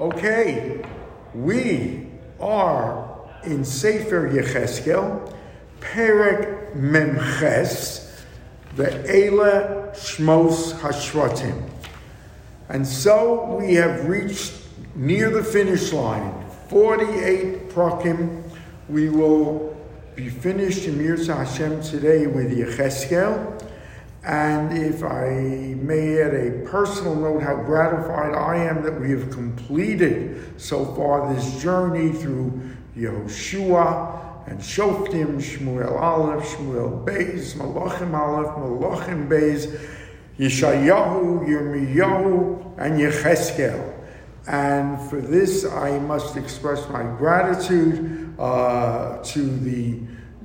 Okay, 0.00 0.82
we 1.34 2.06
are 2.40 3.28
in 3.44 3.62
Sefer 3.62 4.30
Yecheskel, 4.30 5.36
Perek 5.80 6.74
Memches, 6.74 8.10
the 8.74 8.84
Eila 8.84 9.94
Shmos 9.94 10.72
Hashvatim. 10.78 11.68
And 12.70 12.86
so 12.86 13.56
we 13.56 13.74
have 13.74 14.08
reached 14.08 14.54
near 14.94 15.28
the 15.28 15.44
finish 15.44 15.92
line, 15.92 16.42
48 16.70 17.68
prakim. 17.68 18.42
We 18.88 19.10
will 19.10 19.76
be 20.16 20.30
finished 20.30 20.86
in 20.86 20.96
Mirza 20.96 21.34
Hashem 21.34 21.82
today 21.82 22.26
with 22.26 22.50
Yecheskel. 22.50 23.61
And 24.24 24.78
if 24.78 25.02
I 25.02 25.74
may 25.80 26.22
add 26.22 26.34
a 26.34 26.64
personal 26.68 27.16
note, 27.16 27.42
how 27.42 27.56
gratified 27.56 28.34
I 28.34 28.56
am 28.56 28.82
that 28.84 29.00
we 29.00 29.10
have 29.10 29.30
completed 29.30 30.60
so 30.60 30.84
far 30.94 31.34
this 31.34 31.60
journey 31.60 32.12
through 32.12 32.60
Yehoshua 32.96 34.48
and 34.48 34.60
Shoftim, 34.60 35.36
Shmuel 35.36 36.00
Aleph, 36.00 36.44
Shmuel 36.44 37.04
Beis, 37.04 37.54
Malachim 37.54 38.14
Aleph, 38.14 38.54
Malachim 38.56 39.28
Beis, 39.28 39.66
Yeshayahu, 40.38 41.44
Yirmiyahu, 41.44 42.78
and 42.78 43.00
Yecheskel. 43.00 43.92
And 44.46 45.00
for 45.10 45.20
this, 45.20 45.64
I 45.64 45.98
must 45.98 46.36
express 46.36 46.88
my 46.90 47.02
gratitude 47.02 48.34
uh, 48.38 49.18
to 49.22 49.56
the 49.58 50.00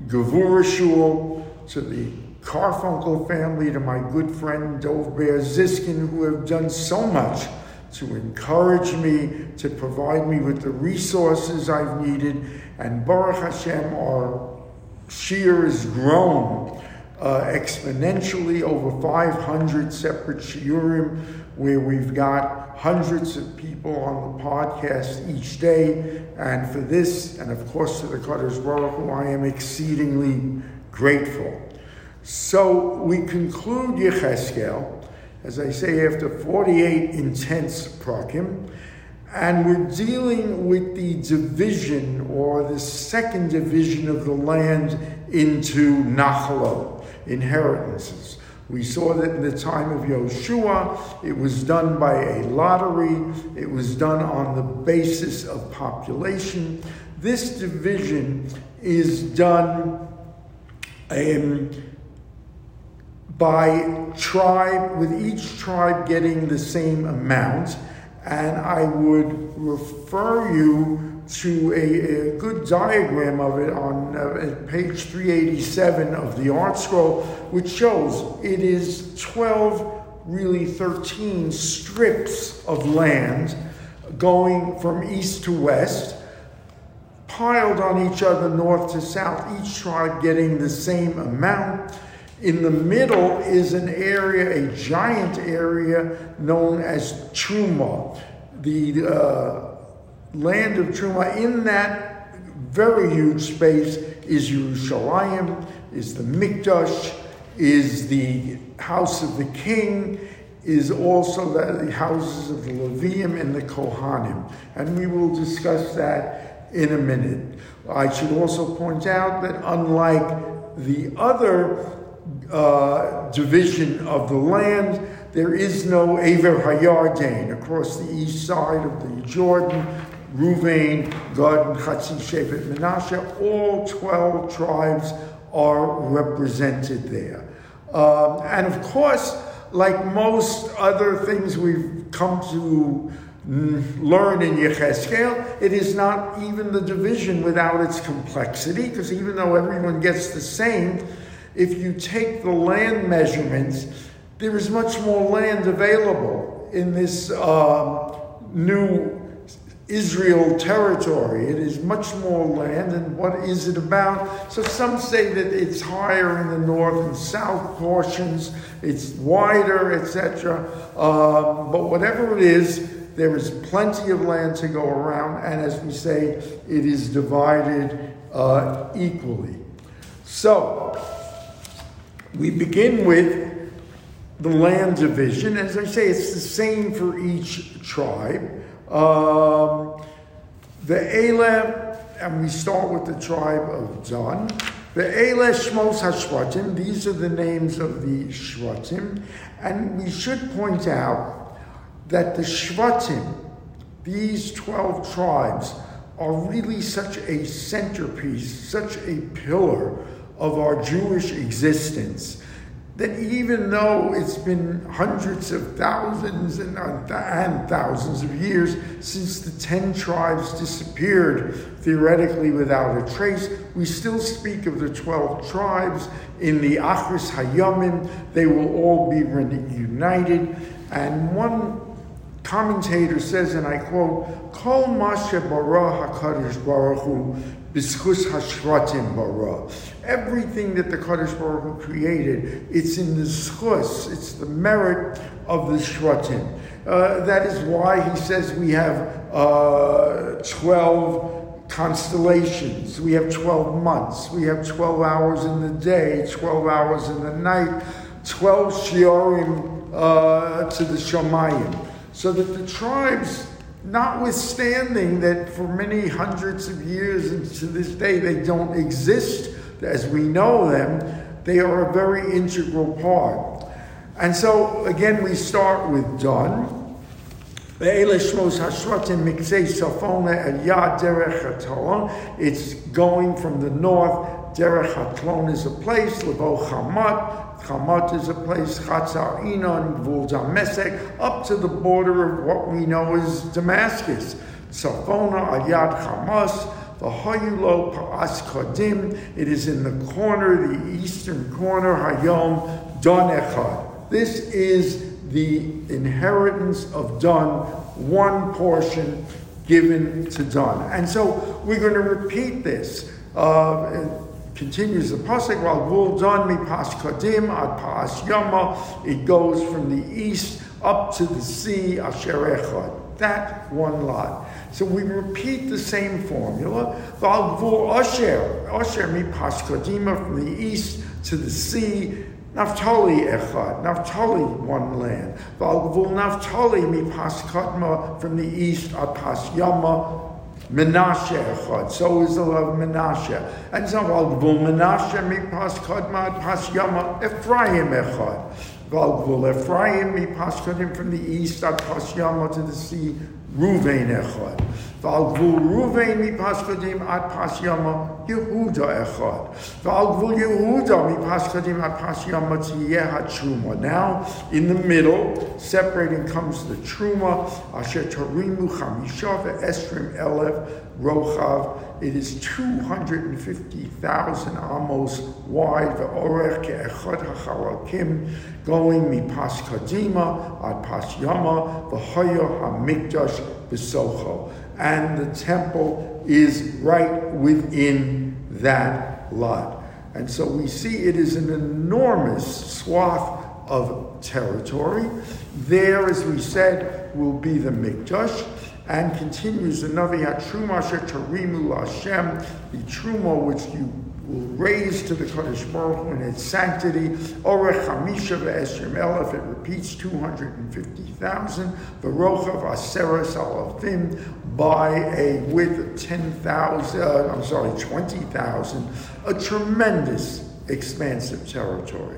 Gevurah 0.07 0.63
Shul, 0.63 1.45
to 1.69 1.81
the 1.81 2.26
Carfunkel 2.47 3.27
family, 3.27 3.73
to 3.73 3.79
my 3.81 3.99
good 4.09 4.31
friend 4.31 4.81
Dov 4.81 5.17
Bear 5.17 5.39
Ziskin, 5.39 6.07
who 6.09 6.23
have 6.23 6.47
done 6.47 6.69
so 6.69 7.05
much 7.05 7.45
to 7.91 8.15
encourage 8.15 8.93
me, 8.93 9.47
to 9.57 9.69
provide 9.69 10.29
me 10.29 10.39
with 10.39 10.61
the 10.61 10.69
resources 10.69 11.69
I've 11.69 11.99
needed. 12.07 12.41
And 12.79 13.05
Baruch 13.05 13.35
Hashem, 13.35 13.93
our 13.95 14.61
shiur 15.09 15.65
has 15.65 15.87
grown 15.87 16.81
uh, 17.19 17.41
exponentially 17.47 18.61
over 18.61 19.01
500 19.01 19.91
separate 19.91 20.37
shiurim, 20.37 21.21
where 21.57 21.81
we've 21.81 22.13
got 22.13 22.77
hundreds 22.77 23.35
of 23.35 23.57
people 23.57 23.93
on 24.05 24.37
the 24.37 24.43
podcast 24.43 25.27
each 25.37 25.59
day. 25.59 26.23
And 26.37 26.65
for 26.71 26.79
this, 26.79 27.39
and 27.39 27.51
of 27.51 27.67
course 27.73 27.99
to 27.99 28.07
the 28.07 28.19
Kadosh 28.19 28.63
Baruch 28.63 28.93
Hu, 28.93 29.09
I 29.09 29.25
am 29.31 29.43
exceedingly 29.43 30.63
grateful. 30.93 31.66
So 32.27 32.95
we 32.95 33.19
conclude 33.19 33.95
Yecheskel, 33.95 35.01
as 35.45 35.59
I 35.59 35.71
say, 35.71 36.05
after 36.05 36.27
48 36.27 37.11
intense 37.11 37.87
prakim, 37.87 38.69
and 39.33 39.65
we're 39.65 39.95
dealing 39.95 40.67
with 40.67 40.93
the 40.93 41.21
division 41.21 42.27
or 42.29 42.63
the 42.63 42.81
second 42.81 43.51
division 43.51 44.09
of 44.09 44.25
the 44.25 44.33
land 44.33 44.99
into 45.31 46.03
Nachalo, 46.03 47.01
inheritances. 47.27 48.39
We 48.69 48.83
saw 48.83 49.13
that 49.13 49.33
in 49.33 49.41
the 49.41 49.57
time 49.57 49.93
of 49.93 50.03
Yoshua, 50.03 51.23
it 51.23 51.37
was 51.37 51.63
done 51.63 51.97
by 51.97 52.21
a 52.25 52.43
lottery, 52.47 53.33
it 53.55 53.71
was 53.71 53.95
done 53.95 54.21
on 54.21 54.53
the 54.53 54.63
basis 54.63 55.45
of 55.45 55.71
population. 55.71 56.83
This 57.19 57.57
division 57.57 58.49
is 58.81 59.23
done 59.23 60.09
um, 61.09 61.86
by 63.37 64.11
tribe, 64.17 64.97
with 64.97 65.21
each 65.21 65.57
tribe 65.59 66.07
getting 66.07 66.47
the 66.47 66.57
same 66.57 67.05
amount. 67.05 67.77
And 68.25 68.57
I 68.57 68.83
would 68.83 69.57
refer 69.57 70.53
you 70.53 71.21
to 71.29 71.73
a, 71.73 72.35
a 72.35 72.39
good 72.39 72.67
diagram 72.67 73.39
of 73.39 73.59
it 73.59 73.71
on 73.71 74.15
uh, 74.15 74.55
page 74.67 75.03
387 75.03 76.15
of 76.15 76.37
the 76.37 76.49
ArtScroll, 76.49 77.25
which 77.51 77.69
shows 77.69 78.43
it 78.43 78.59
is 78.61 79.19
12, 79.21 80.05
really 80.25 80.65
13 80.65 81.51
strips 81.51 82.65
of 82.65 82.87
land 82.87 83.55
going 84.17 84.79
from 84.79 85.03
east 85.03 85.43
to 85.43 85.51
west, 85.51 86.15
piled 87.27 87.79
on 87.79 88.11
each 88.11 88.23
other, 88.23 88.49
north 88.49 88.91
to 88.93 89.01
south, 89.01 89.61
each 89.61 89.77
tribe 89.77 90.21
getting 90.21 90.57
the 90.57 90.69
same 90.69 91.19
amount. 91.19 91.91
In 92.41 92.61
the 92.61 92.69
middle 92.69 93.39
is 93.39 93.73
an 93.73 93.89
area, 93.89 94.69
a 94.69 94.75
giant 94.75 95.39
area 95.39 96.35
known 96.37 96.81
as 96.81 97.13
Truma. 97.33 98.19
The 98.61 99.07
uh, 99.07 99.75
land 100.35 100.77
of 100.77 100.87
Truma, 100.87 101.35
in 101.35 101.63
that 101.63 102.35
very 102.69 103.11
huge 103.11 103.55
space, 103.55 103.97
is 104.27 104.51
Yerushalayim, 104.51 105.65
is 105.91 106.13
the 106.13 106.23
Mikdash, 106.23 107.19
is 107.57 108.07
the 108.07 108.59
house 108.77 109.23
of 109.23 109.37
the 109.37 109.45
king, 109.45 110.19
is 110.63 110.91
also 110.91 111.53
the 111.53 111.91
houses 111.91 112.51
of 112.51 112.65
the 112.65 112.71
Levium 112.71 113.39
and 113.39 113.55
the 113.55 113.63
Kohanim. 113.63 114.51
And 114.75 114.95
we 114.95 115.07
will 115.07 115.33
discuss 115.33 115.95
that 115.95 116.69
in 116.71 116.93
a 116.93 116.97
minute. 116.97 117.57
I 117.89 118.13
should 118.13 118.31
also 118.33 118.75
point 118.75 119.07
out 119.07 119.41
that 119.41 119.55
unlike 119.63 120.75
the 120.77 121.11
other 121.17 121.96
uh, 122.51 123.29
division 123.31 124.07
of 124.07 124.29
the 124.29 124.35
land. 124.35 125.05
There 125.33 125.53
is 125.53 125.85
no 125.85 126.19
Aver 126.19 126.59
Hayardain 126.59 127.53
across 127.53 127.97
the 127.97 128.11
east 128.13 128.47
side 128.47 128.85
of 128.85 129.01
the 129.01 129.21
Jordan. 129.27 129.85
Ruvain, 130.35 131.09
Gad, 131.35 131.67
and 131.67 131.77
Chatzi, 131.79 132.15
Shevet, 132.17 132.73
Menashe, 132.73 133.41
all 133.41 133.87
12 133.87 134.55
tribes 134.55 135.13
are 135.53 136.01
represented 136.01 137.03
there. 137.05 137.47
Um, 137.93 138.41
and 138.43 138.67
of 138.67 138.81
course, 138.83 139.41
like 139.71 140.05
most 140.13 140.69
other 140.77 141.17
things 141.17 141.57
we've 141.57 142.05
come 142.11 142.41
to 142.51 143.11
learn 143.47 144.41
in 144.41 144.55
Yecheskel, 144.55 145.61
it 145.61 145.71
is 145.71 145.95
not 145.95 146.41
even 146.43 146.71
the 146.71 146.81
division 146.81 147.41
without 147.41 147.79
its 147.81 148.01
complexity, 148.01 148.89
because 148.89 149.13
even 149.13 149.35
though 149.35 149.55
everyone 149.55 150.01
gets 150.01 150.33
the 150.33 150.41
same, 150.41 151.05
if 151.57 151.77
you 151.77 151.93
take 151.93 152.43
the 152.43 152.51
land 152.51 153.09
measurements, 153.09 153.87
there 154.37 154.55
is 154.55 154.69
much 154.69 154.99
more 155.01 155.29
land 155.29 155.67
available 155.67 156.69
in 156.71 156.93
this 156.93 157.31
um, 157.31 158.15
new 158.53 159.19
Israel 159.87 160.57
territory. 160.59 161.47
It 161.47 161.57
is 161.57 161.81
much 161.81 162.13
more 162.15 162.45
land, 162.45 162.91
and 162.91 163.17
what 163.17 163.35
is 163.39 163.67
it 163.67 163.77
about? 163.77 164.51
So 164.51 164.61
some 164.61 164.99
say 164.99 165.33
that 165.33 165.47
it's 165.47 165.81
higher 165.81 166.41
in 166.41 166.49
the 166.49 166.59
north 166.59 167.05
and 167.05 167.15
south 167.15 167.77
portions, 167.77 168.51
it's 168.81 169.11
wider, 169.13 169.93
etc. 169.93 170.59
Um, 170.95 171.71
but 171.71 171.85
whatever 171.85 172.37
it 172.37 172.43
is, 172.43 172.95
there 173.15 173.35
is 173.35 173.49
plenty 173.49 174.11
of 174.11 174.21
land 174.21 174.57
to 174.57 174.67
go 174.67 174.87
around, 174.87 175.43
and 175.43 175.61
as 175.61 175.79
we 175.81 175.91
say, 175.91 176.35
it 176.69 176.85
is 176.85 177.11
divided 177.11 178.13
uh, 178.31 178.89
equally. 178.95 179.55
So, 180.25 180.86
we 182.37 182.51
begin 182.51 183.05
with 183.05 183.71
the 184.39 184.49
land 184.49 184.97
division. 184.97 185.57
As 185.57 185.77
I 185.77 185.85
say, 185.85 186.07
it's 186.07 186.33
the 186.33 186.39
same 186.39 186.93
for 186.93 187.17
each 187.17 187.81
tribe. 187.81 188.43
Um, 188.89 190.03
the 190.85 191.29
Elam, 191.29 191.97
and 192.19 192.41
we 192.41 192.49
start 192.49 192.91
with 192.91 193.05
the 193.05 193.19
tribe 193.19 193.69
of 193.69 194.07
Dan. 194.07 194.47
The 194.93 195.03
Eile 195.03 195.53
Shmos 195.53 195.99
HaShvatim, 195.99 196.75
these 196.75 197.05
are 197.05 197.13
the 197.13 197.29
names 197.29 197.77
of 197.77 198.01
the 198.01 198.25
Shvatim. 198.29 199.21
And 199.61 200.01
we 200.01 200.09
should 200.09 200.51
point 200.55 200.87
out 200.87 201.57
that 202.07 202.35
the 202.35 202.41
Shvatim, 202.41 203.35
these 204.03 204.51
12 204.53 205.13
tribes, 205.13 205.73
are 206.17 206.33
really 206.33 206.81
such 206.81 207.17
a 207.17 207.45
centerpiece, 207.45 208.69
such 208.69 208.97
a 209.05 209.21
pillar 209.35 210.03
of 210.37 210.59
our 210.59 210.81
Jewish 210.83 211.31
existence. 211.31 212.43
That 212.97 213.19
even 213.19 213.69
though 213.69 214.11
it's 214.15 214.39
been 214.39 214.83
hundreds 214.85 215.51
of 215.51 215.77
thousands 215.77 216.57
and, 216.57 216.77
and 216.77 217.69
thousands 217.69 218.23
of 218.23 218.33
years 218.41 218.75
since 219.05 219.41
the 219.41 219.51
ten 219.61 219.93
tribes 219.93 220.59
disappeared, 220.59 221.53
theoretically 221.81 222.49
without 222.49 222.97
a 222.97 223.13
trace, 223.13 223.49
we 223.75 223.85
still 223.85 224.19
speak 224.19 224.65
of 224.65 224.79
the 224.79 224.89
twelve 224.89 225.47
tribes 225.47 226.09
in 226.39 226.59
the 226.59 226.77
Achris 226.77 227.29
Hayamim. 227.29 228.09
They 228.33 228.47
will 228.47 228.75
all 228.75 229.11
be 229.11 229.21
reunited. 229.21 230.55
And 230.89 231.35
one 231.35 231.86
commentator 232.47 233.19
says, 233.19 233.55
and 233.55 233.67
I 233.67 233.77
quote, 233.77 234.53
Kol 234.53 234.87
Masha 234.87 235.41
Bara 235.41 236.07
HaKadosh 236.07 236.65
Baruch 236.65 237.03
Hu 237.03 237.35
B'schus 237.73 238.23
Hashvatim 238.27 239.15
Bara. 239.17 239.69
Everything 240.05 240.73
that 240.75 240.89
the 240.89 240.97
Kadosh 240.97 241.37
Baruch 241.37 241.63
Hu 241.63 241.83
created, 241.83 242.65
it's 242.71 242.97
in 242.97 243.17
the 243.17 243.25
schus, 243.25 244.09
it's 244.09 244.31
the 244.31 244.45
merit 244.45 245.19
of 245.47 245.69
the 245.69 245.77
Shvatim. 245.77 246.57
Uh, 246.85 247.25
that 247.25 247.45
is 247.45 247.59
why 247.65 247.99
he 248.09 248.15
says 248.15 248.53
we 248.53 248.71
have 248.71 248.95
uh, 249.33 250.41
12 250.41 251.67
constellations, 251.67 253.01
we 253.01 253.11
have 253.11 253.29
12 253.29 253.83
months, 253.83 254.31
we 254.31 254.43
have 254.43 254.65
12 254.65 255.01
hours 255.01 255.43
in 255.43 255.59
the 255.59 255.83
day, 255.83 256.25
12 256.31 256.65
hours 256.65 257.09
in 257.09 257.21
the 257.23 257.35
night, 257.35 257.83
12 258.23 258.73
shiurim 258.73 259.91
uh, 259.93 260.69
to 260.69 260.85
the 260.85 260.95
Shamayim. 260.95 261.86
So 262.17 262.31
that 262.31 262.45
the 262.45 262.65
tribes, 262.65 263.45
notwithstanding 263.83 265.19
that 265.19 265.49
for 265.49 265.67
many 265.67 266.07
hundreds 266.07 266.67
of 266.67 266.81
years 266.81 267.31
and 267.31 267.45
to 267.57 267.67
this 267.67 267.89
day 267.89 268.17
they 268.17 268.43
don't 268.43 268.75
exist 268.75 269.51
as 269.83 270.07
we 270.07 270.21
know 270.23 270.67
them, 270.67 270.99
they 271.43 271.59
are 271.59 271.87
a 271.87 271.93
very 271.93 272.35
integral 272.35 272.93
part. 272.93 273.67
And 274.19 274.35
so, 274.35 274.83
again, 274.85 275.21
we 275.21 275.35
start 275.35 275.91
with 275.91 276.19
done. 276.19 276.86
It's 277.79 278.33
going 282.73 283.37
from 283.37 283.61
the 283.61 283.69
north. 283.69 284.57
Derech 284.57 284.95
Hatlon 284.95 285.51
is 285.51 285.67
a 285.67 285.69
place. 285.69 286.23
Levo 286.23 286.57
Chamat. 286.67 287.61
Chamat 287.61 288.15
is 288.15 288.29
a 288.29 288.33
place. 288.33 288.79
Chatzar 288.79 289.43
Inon, 289.43 289.99
Gvul 289.99 290.27
Damesek, 290.27 290.99
up 291.19 291.45
to 291.45 291.55
the 291.55 291.67
border 291.67 292.39
of 292.39 292.45
what 292.45 292.67
we 292.67 292.87
know 292.87 293.15
as 293.15 293.43
Damascus. 293.53 294.37
Tzafona 294.71 295.61
Ayad 295.61 296.01
Hamas. 296.01 296.73
The 296.97 297.05
Hayulo 297.05 297.93
Pa'as 297.93 298.41
Kodim. 298.41 299.13
It 299.37 299.47
is 299.47 299.67
in 299.67 299.83
the 299.83 300.03
corner, 300.13 300.67
the 300.67 300.95
eastern 300.95 301.55
corner, 301.55 301.93
Hayom 301.93 303.03
Don 303.03 303.29
Echad. 303.29 304.09
This 304.09 304.39
is 304.49 305.06
the 305.31 305.57
inheritance 305.93 306.91
of 306.93 307.21
Dun, 307.21 307.65
one 308.09 308.53
portion 308.53 309.25
given 309.67 310.29
to 310.29 310.43
Dun. 310.43 310.91
And 310.91 311.07
so 311.07 311.61
we're 311.65 311.79
going 311.79 311.93
to 311.93 312.01
repeat 312.01 312.63
this. 312.63 313.11
Uh, 313.35 314.23
continues 314.57 315.11
the 315.11 315.17
pasuk 315.17 315.61
while 315.61 315.81
gvul 315.81 316.19
don 316.19 316.47
mi 316.47 316.65
pas 316.65 316.93
kadim 316.95 317.49
ad 317.49 317.77
pas 317.79 318.27
yama. 318.27 318.75
It 319.05 319.25
goes 319.25 319.61
from 319.71 319.89
the 319.89 320.19
east 320.19 320.63
up 320.81 321.15
to 321.17 321.25
the 321.25 321.41
sea 321.41 321.99
asher 321.99 322.57
echad. 322.57 323.17
That 323.19 323.71
one 323.71 324.05
lot. 324.05 324.47
So 324.71 324.85
we 324.85 325.03
repeat 325.03 325.69
the 325.69 325.77
same 325.77 326.23
formula. 326.23 326.99
Val 327.19 327.57
gvul 327.57 327.99
asher 327.99 328.69
asher 328.71 329.07
mi 329.07 329.31
pas 329.31 329.61
kadima 329.61 330.17
from 330.17 330.43
the 330.43 330.59
east 330.59 331.03
to 331.25 331.37
the 331.37 331.51
sea 331.51 332.25
Naphtali 332.57 333.21
echad, 333.27 333.83
Naphtali 333.83 334.43
one 334.43 334.97
land. 334.99 335.35
Valgvul 335.59 336.11
Naphtali 336.11 336.81
mi 336.89 337.07
pas 337.11 337.43
katma 337.43 338.19
from 338.19 338.35
the 338.35 338.47
east 338.47 338.95
at 338.95 339.13
pas 339.13 339.55
yama. 339.55 340.23
Menashe 340.73 341.37
echad, 341.53 341.91
so 341.91 342.23
is 342.23 342.33
the 342.33 342.41
love 342.41 342.69
of 342.69 342.75
Menashe. 342.75 343.53
And 343.73 343.87
so 343.87 343.99
Valgvul 343.99 344.57
Menashe 344.65 345.29
mi 345.29 345.37
pas 345.51 345.77
katma 345.77 346.33
at 346.33 346.41
pas 346.41 346.73
yama 346.73 347.19
Ephraim 347.23 347.89
echad. 347.89 348.51
Valgvul 348.89 349.55
Ephraim 349.55 350.15
mi 350.15 350.25
pas 350.25 350.59
kadim 350.61 350.97
from 350.97 351.11
the 351.11 351.31
east 351.31 351.63
at 351.63 351.77
pas 351.83 352.15
yama 352.15 352.51
to 352.51 352.63
the 352.63 352.73
sea. 352.73 353.15
Ruvain 353.58 354.10
echad. 354.10 354.62
ועל 355.02 355.22
גבול 355.34 355.62
ראובן 355.70 356.18
מפס 356.18 356.62
קדים 356.68 357.02
עד 357.08 357.22
פס 357.22 357.60
ימה 357.62 358.04
יהודה 358.28 359.02
אחד. 359.02 359.40
ועל 359.82 360.06
גבול 360.06 360.34
יהודה 360.38 360.96
מפס 360.96 361.52
קדים 361.52 361.80
עד 361.80 361.92
פס 361.92 362.24
ימה 362.28 362.56
תהיה 362.56 363.16
התשומה. 363.16 363.74
Now, 363.74 364.26
in 364.52 364.68
the 364.68 364.88
middle, 364.88 365.44
separating 365.58 366.26
comes 366.34 366.64
the 366.68 366.76
truma, 366.86 367.34
אשר 367.80 368.02
תרימו 368.10 368.68
חמישה 368.68 369.30
ועשרים 369.44 370.06
אלף 370.18 370.54
Rochav. 370.99 371.83
It 372.01 372.15
is 372.15 372.39
250,000 372.41 374.57
amos 374.57 375.19
wide. 375.47 375.97
Ve'orech 375.97 376.63
ke'echad 376.63 377.25
ha'chalakim 377.25 378.29
going 378.65 379.05
mipas 379.05 379.61
kadima 379.61 380.61
ad 380.63 380.83
pas 380.83 381.17
yama 381.19 381.89
v'hoyo 381.89 382.61
hamikdash 382.61 383.41
v'socho. 383.69 384.51
And 384.77 385.17
the 385.17 385.25
temple 385.35 386.23
is 386.27 386.75
right 386.81 387.31
within 387.33 388.35
that 388.51 389.33
lot. 389.33 389.81
And 390.13 390.29
so 390.29 390.45
we 390.45 390.67
see 390.67 391.05
it 391.05 391.15
is 391.15 391.35
an 391.35 391.49
enormous 391.51 392.77
swath 392.79 393.45
of 393.67 394.19
territory. 394.21 395.09
There, 395.55 396.07
as 396.09 396.23
we 396.25 396.39
said, 396.39 397.15
will 397.15 397.33
be 397.33 397.57
the 397.57 397.71
mikdash. 397.71 398.45
And 398.87 399.17
continues 399.17 399.81
the 399.81 399.89
Navi 399.89 400.23
Truma 400.49 400.81
Tarimu 400.81 401.77
Hashem, 401.77 402.37
the 402.71 402.77
Truma 402.89 403.43
which 403.43 403.65
you 403.73 403.91
will 404.27 404.47
raise 404.57 405.03
to 405.03 405.13
the 405.13 405.25
Kodesh 405.25 405.71
Baruch 405.71 406.05
Hu 406.05 406.11
in 406.11 406.21
its 406.21 406.43
sanctity. 406.43 407.09
Orech 407.43 407.85
Hamisha 407.85 408.37
ve'esrim 408.37 408.93
elef, 408.93 409.33
it 409.33 409.41
repeats 409.41 409.95
250,000. 409.95 411.71
V'rochav 412.01 412.63
aseres 412.63 413.35
alafim, 413.35 414.57
by 414.57 414.89
a 415.15 415.41
width 415.43 415.79
of 415.79 416.09
10,000, 416.09 417.01
uh, 417.01 417.33
I'm 417.33 417.43
sorry, 417.43 417.79
20,000, 417.79 418.89
a 419.27 419.33
tremendous 419.33 420.49
expansive 420.67 421.47
territory. 421.47 422.17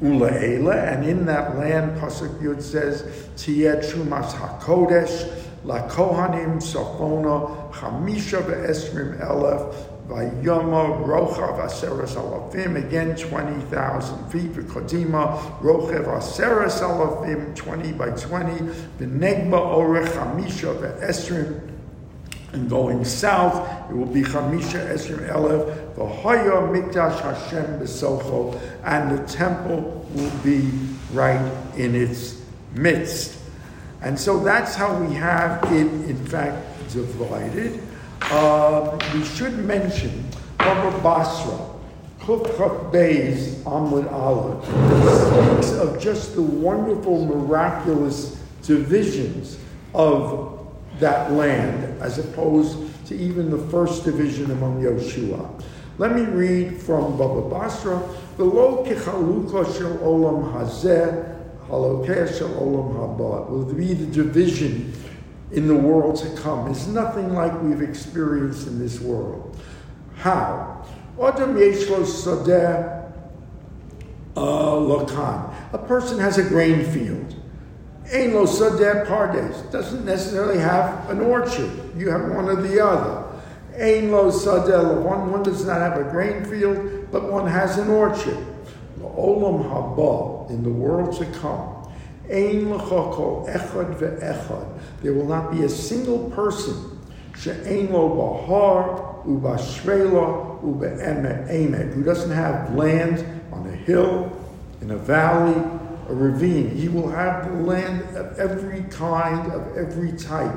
Ula 0.00 0.30
Ela, 0.30 0.76
and 0.76 1.04
in 1.04 1.26
that 1.26 1.56
land, 1.56 2.00
Pasuk 2.00 2.40
Yud 2.40 2.62
says, 2.62 3.02
Tiyet 3.36 3.84
Trumas 3.84 4.32
HaKodesh, 4.32 5.43
La 5.64 5.88
Kohanim 5.88 6.60
Safona, 6.60 7.72
Chamisha 7.72 8.42
ve'esrim 8.42 9.18
elef, 9.18 9.74
Vayama 10.06 11.02
Rochav 11.06 11.58
Aseres 11.58 12.16
Alafim, 12.16 12.76
again 12.76 13.16
20,000 13.16 14.28
feet. 14.30 14.52
V'kodima 14.52 15.38
Rochav 15.60 16.04
Aseres 16.04 16.82
Alafim, 16.82 17.56
20 17.56 17.92
by 17.92 18.10
20. 18.10 18.52
V'negba 18.98 19.52
Orech 19.52 20.08
Hamisha 20.08 20.78
Ve'esrim, 20.78 21.70
and 22.52 22.68
going 22.68 23.02
south, 23.02 23.90
it 23.90 23.96
will 23.96 24.04
be 24.04 24.22
Chamisha 24.22 24.92
Esrim 24.92 25.26
Elef, 25.30 25.94
V'hoya 25.94 26.68
Mikdash 26.70 27.20
Hashem 27.20 27.80
B'socho, 27.80 28.60
and 28.84 29.18
the 29.18 29.26
temple 29.32 30.06
will 30.14 30.30
be 30.44 30.70
right 31.12 31.40
in 31.78 31.94
its 31.94 32.38
midst. 32.74 33.38
And 34.04 34.20
so 34.20 34.38
that's 34.38 34.74
how 34.74 34.94
we 35.02 35.14
have 35.14 35.64
it, 35.72 35.86
in 35.86 36.26
fact, 36.26 36.62
divided. 36.92 37.80
Uh, 38.20 38.98
we 39.14 39.24
should 39.24 39.58
mention 39.64 40.26
Baba 40.58 40.96
Basra, 40.98 41.58
Kufchak 42.20 42.92
Beis 42.92 43.54
Amud 43.64 44.12
Allah, 44.12 44.62
speaks 45.56 45.72
of 45.72 45.98
just 45.98 46.34
the 46.34 46.42
wonderful, 46.42 47.24
miraculous 47.24 48.38
divisions 48.62 49.58
of 49.94 50.68
that 51.00 51.32
land, 51.32 52.00
as 52.02 52.18
opposed 52.18 52.78
to 53.06 53.16
even 53.16 53.50
the 53.50 53.58
first 53.68 54.04
division 54.04 54.50
among 54.50 54.82
Yoshua. 54.82 55.62
Let 55.96 56.14
me 56.14 56.22
read 56.22 56.82
from 56.82 57.16
Baba 57.16 57.48
Basra, 57.48 58.02
V'lo 58.36 58.86
kichaluka 58.86 59.64
shel 59.78 59.96
olam 59.98 60.52
hazeh, 60.52 61.33
olam 61.68 62.94
haba. 62.94 63.48
Will 63.48 63.64
be 63.72 63.94
the 63.94 64.06
division 64.06 64.92
in 65.52 65.68
the 65.68 65.74
world 65.74 66.16
to 66.16 66.28
come 66.40 66.70
is 66.70 66.86
nothing 66.88 67.32
like 67.32 67.60
we've 67.62 67.82
experienced 67.82 68.66
in 68.66 68.78
this 68.78 69.00
world. 69.00 69.56
How? 70.16 70.84
Uh. 74.36 75.50
A 75.72 75.78
person 75.86 76.18
has 76.18 76.38
a 76.38 76.42
grain 76.42 76.84
field. 76.84 77.36
Ein 78.12 78.32
pardes. 78.32 79.70
Doesn't 79.70 80.04
necessarily 80.04 80.58
have 80.58 81.08
an 81.08 81.20
orchard. 81.20 81.70
You 81.96 82.10
have 82.10 82.22
one 82.30 82.46
or 82.46 82.56
the 82.56 82.84
other. 82.84 83.24
Ein 83.78 84.10
one. 84.10 85.30
One 85.30 85.42
does 85.42 85.64
not 85.64 85.80
have 85.80 85.98
a 85.98 86.04
grain 86.10 86.44
field, 86.44 87.10
but 87.10 87.30
one 87.30 87.46
has 87.46 87.78
an 87.78 87.88
orchard. 87.88 88.53
Olam 89.16 89.68
haba 89.68 90.50
in 90.50 90.62
the 90.62 90.70
world 90.70 91.16
to 91.18 91.24
come. 91.40 91.70
Ein 92.30 92.72
l'chokol 92.72 93.48
echad 93.48 93.98
ve'echad. 93.98 94.80
There 95.02 95.12
will 95.12 95.26
not 95.26 95.52
be 95.52 95.64
a 95.64 95.68
single 95.68 96.30
person 96.30 96.94
she'ein 97.36 97.92
lo 97.92 98.08
bahar 98.08 99.22
ubashrela 99.26 100.60
ube'emek 100.62 101.92
who 101.92 102.02
doesn't 102.02 102.30
have 102.30 102.74
land 102.74 103.24
on 103.52 103.66
a 103.66 103.72
hill, 103.72 104.32
in 104.80 104.90
a 104.90 104.96
valley, 104.96 105.60
a 106.08 106.14
ravine. 106.14 106.70
He 106.70 106.88
will 106.88 107.08
have 107.08 107.50
the 107.50 107.62
land 107.62 108.02
of 108.16 108.38
every 108.38 108.82
kind, 108.84 109.52
of 109.52 109.76
every 109.76 110.12
type 110.12 110.54